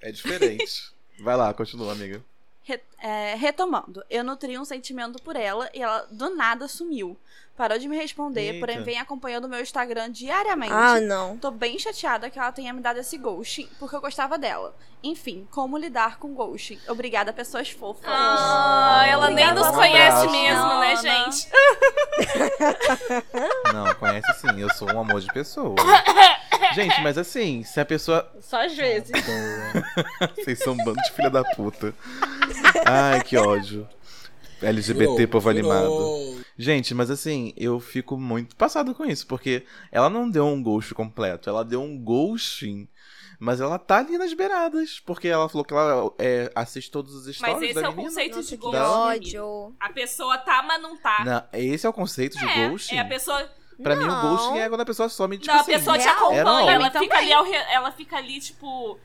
É 0.00 0.12
diferente. 0.12 0.90
Vai 1.20 1.36
lá, 1.36 1.52
continua, 1.54 1.92
amiga. 1.92 2.22
Re- 2.62 2.80
é, 2.98 3.34
retomando, 3.36 4.02
eu 4.10 4.24
nutri 4.24 4.58
um 4.58 4.64
sentimento 4.64 5.22
por 5.22 5.36
ela 5.36 5.70
e 5.72 5.80
ela 5.80 6.06
do 6.10 6.34
nada 6.34 6.66
sumiu. 6.66 7.16
Parou 7.56 7.78
de 7.78 7.88
me 7.88 7.96
responder, 7.96 8.48
Eita. 8.54 8.58
porém 8.60 8.82
vem 8.82 8.98
acompanhando 8.98 9.46
o 9.46 9.48
meu 9.48 9.60
Instagram 9.60 10.10
diariamente. 10.10 10.72
Ah, 10.74 11.00
não. 11.00 11.38
Tô 11.38 11.50
bem 11.50 11.78
chateada 11.78 12.28
que 12.28 12.38
ela 12.38 12.52
tenha 12.52 12.72
me 12.72 12.80
dado 12.82 12.98
esse 12.98 13.16
ghosting, 13.16 13.66
porque 13.78 13.96
eu 13.96 14.00
gostava 14.00 14.36
dela. 14.36 14.74
Enfim, 15.02 15.46
como 15.50 15.78
lidar 15.78 16.18
com 16.18 16.34
ghosting? 16.34 16.78
Obrigada, 16.88 17.32
pessoas 17.32 17.70
fofas. 17.70 18.04
Ah, 18.06 19.04
ela 19.08 19.30
nem 19.30 19.54
nos 19.54 19.68
conhece 19.68 20.26
abraço. 20.26 20.30
mesmo, 20.30 20.58
Não, 20.60 20.80
né, 20.80 20.94
não. 20.94 21.02
gente? 21.02 21.48
Não, 23.72 23.94
conhece 23.94 24.32
sim. 24.40 24.60
Eu 24.60 24.72
sou 24.74 24.92
um 24.92 25.00
amor 25.00 25.20
de 25.20 25.32
pessoa. 25.32 25.74
Gente, 26.74 27.00
mas 27.02 27.18
assim, 27.18 27.62
se 27.62 27.80
a 27.80 27.84
pessoa. 27.84 28.28
Só 28.40 28.64
às 28.64 28.74
vezes. 28.76 29.10
Vocês 30.36 30.58
são 30.58 30.74
um 30.74 30.76
bando 30.76 31.00
de 31.02 31.12
filha 31.12 31.30
da 31.30 31.44
puta. 31.44 31.94
Ai, 32.84 33.22
que 33.22 33.36
ódio. 33.36 33.88
LGBT, 34.62 35.04
Jurou, 35.12 35.28
povo 35.28 35.52
jurou. 35.52 35.72
animado. 35.72 36.35
Gente, 36.58 36.94
mas 36.94 37.10
assim, 37.10 37.52
eu 37.56 37.78
fico 37.78 38.16
muito 38.16 38.56
passado 38.56 38.94
com 38.94 39.04
isso, 39.04 39.26
porque 39.26 39.64
ela 39.92 40.08
não 40.08 40.28
deu 40.30 40.46
um 40.46 40.62
ghost 40.62 40.94
completo, 40.94 41.50
ela 41.50 41.64
deu 41.64 41.82
um 41.82 41.98
ghosting, 42.02 42.88
mas 43.38 43.60
ela 43.60 43.78
tá 43.78 43.98
ali 43.98 44.16
nas 44.16 44.32
beiradas, 44.32 44.98
porque 45.00 45.28
ela 45.28 45.48
falou 45.50 45.64
que 45.66 45.74
ela 45.74 46.10
é, 46.18 46.50
assiste 46.54 46.90
todos 46.90 47.14
os 47.14 47.26
Mas 47.26 47.36
stories 47.36 47.62
esse 47.70 47.74
da 47.74 47.82
é 47.82 47.88
o 47.88 47.90
menina. 47.90 48.08
conceito 48.08 48.42
de 48.42 48.48
que 48.48 48.56
ghost. 48.56 48.76
Não. 48.78 49.08
menino. 49.10 49.42
ódio. 49.44 49.76
A 49.78 49.90
pessoa 49.90 50.38
tá, 50.38 50.62
mas 50.62 50.80
não 50.80 50.96
tá. 50.96 51.22
Não, 51.26 51.44
esse 51.52 51.84
é 51.86 51.88
o 51.88 51.92
conceito 51.92 52.38
de 52.38 52.44
é, 52.46 52.68
ghosting? 52.68 52.94
é 52.96 53.00
a 53.00 53.04
pessoa. 53.04 53.50
Pra 53.82 53.94
mim, 53.94 54.04
o 54.04 54.06
Não. 54.06 54.30
ghosting 54.36 54.56
é 54.58 54.68
quando 54.70 54.80
a 54.80 54.86
pessoa 54.86 55.06
some, 55.10 55.36
tipo 55.36 55.48
não, 55.52 55.58
a 55.58 55.60
assim, 55.60 55.72
pessoa 55.72 55.98
te 55.98 56.08
acompanha, 56.08 56.70
ela 56.72 56.86
Então 56.88 57.02
fica 57.02 57.14
vai. 57.16 57.24
ali, 57.24 57.32
ao 57.34 57.44
re- 57.44 57.66
ela 57.70 57.92
fica 57.92 58.16
ali, 58.16 58.40
tipo. 58.40 58.98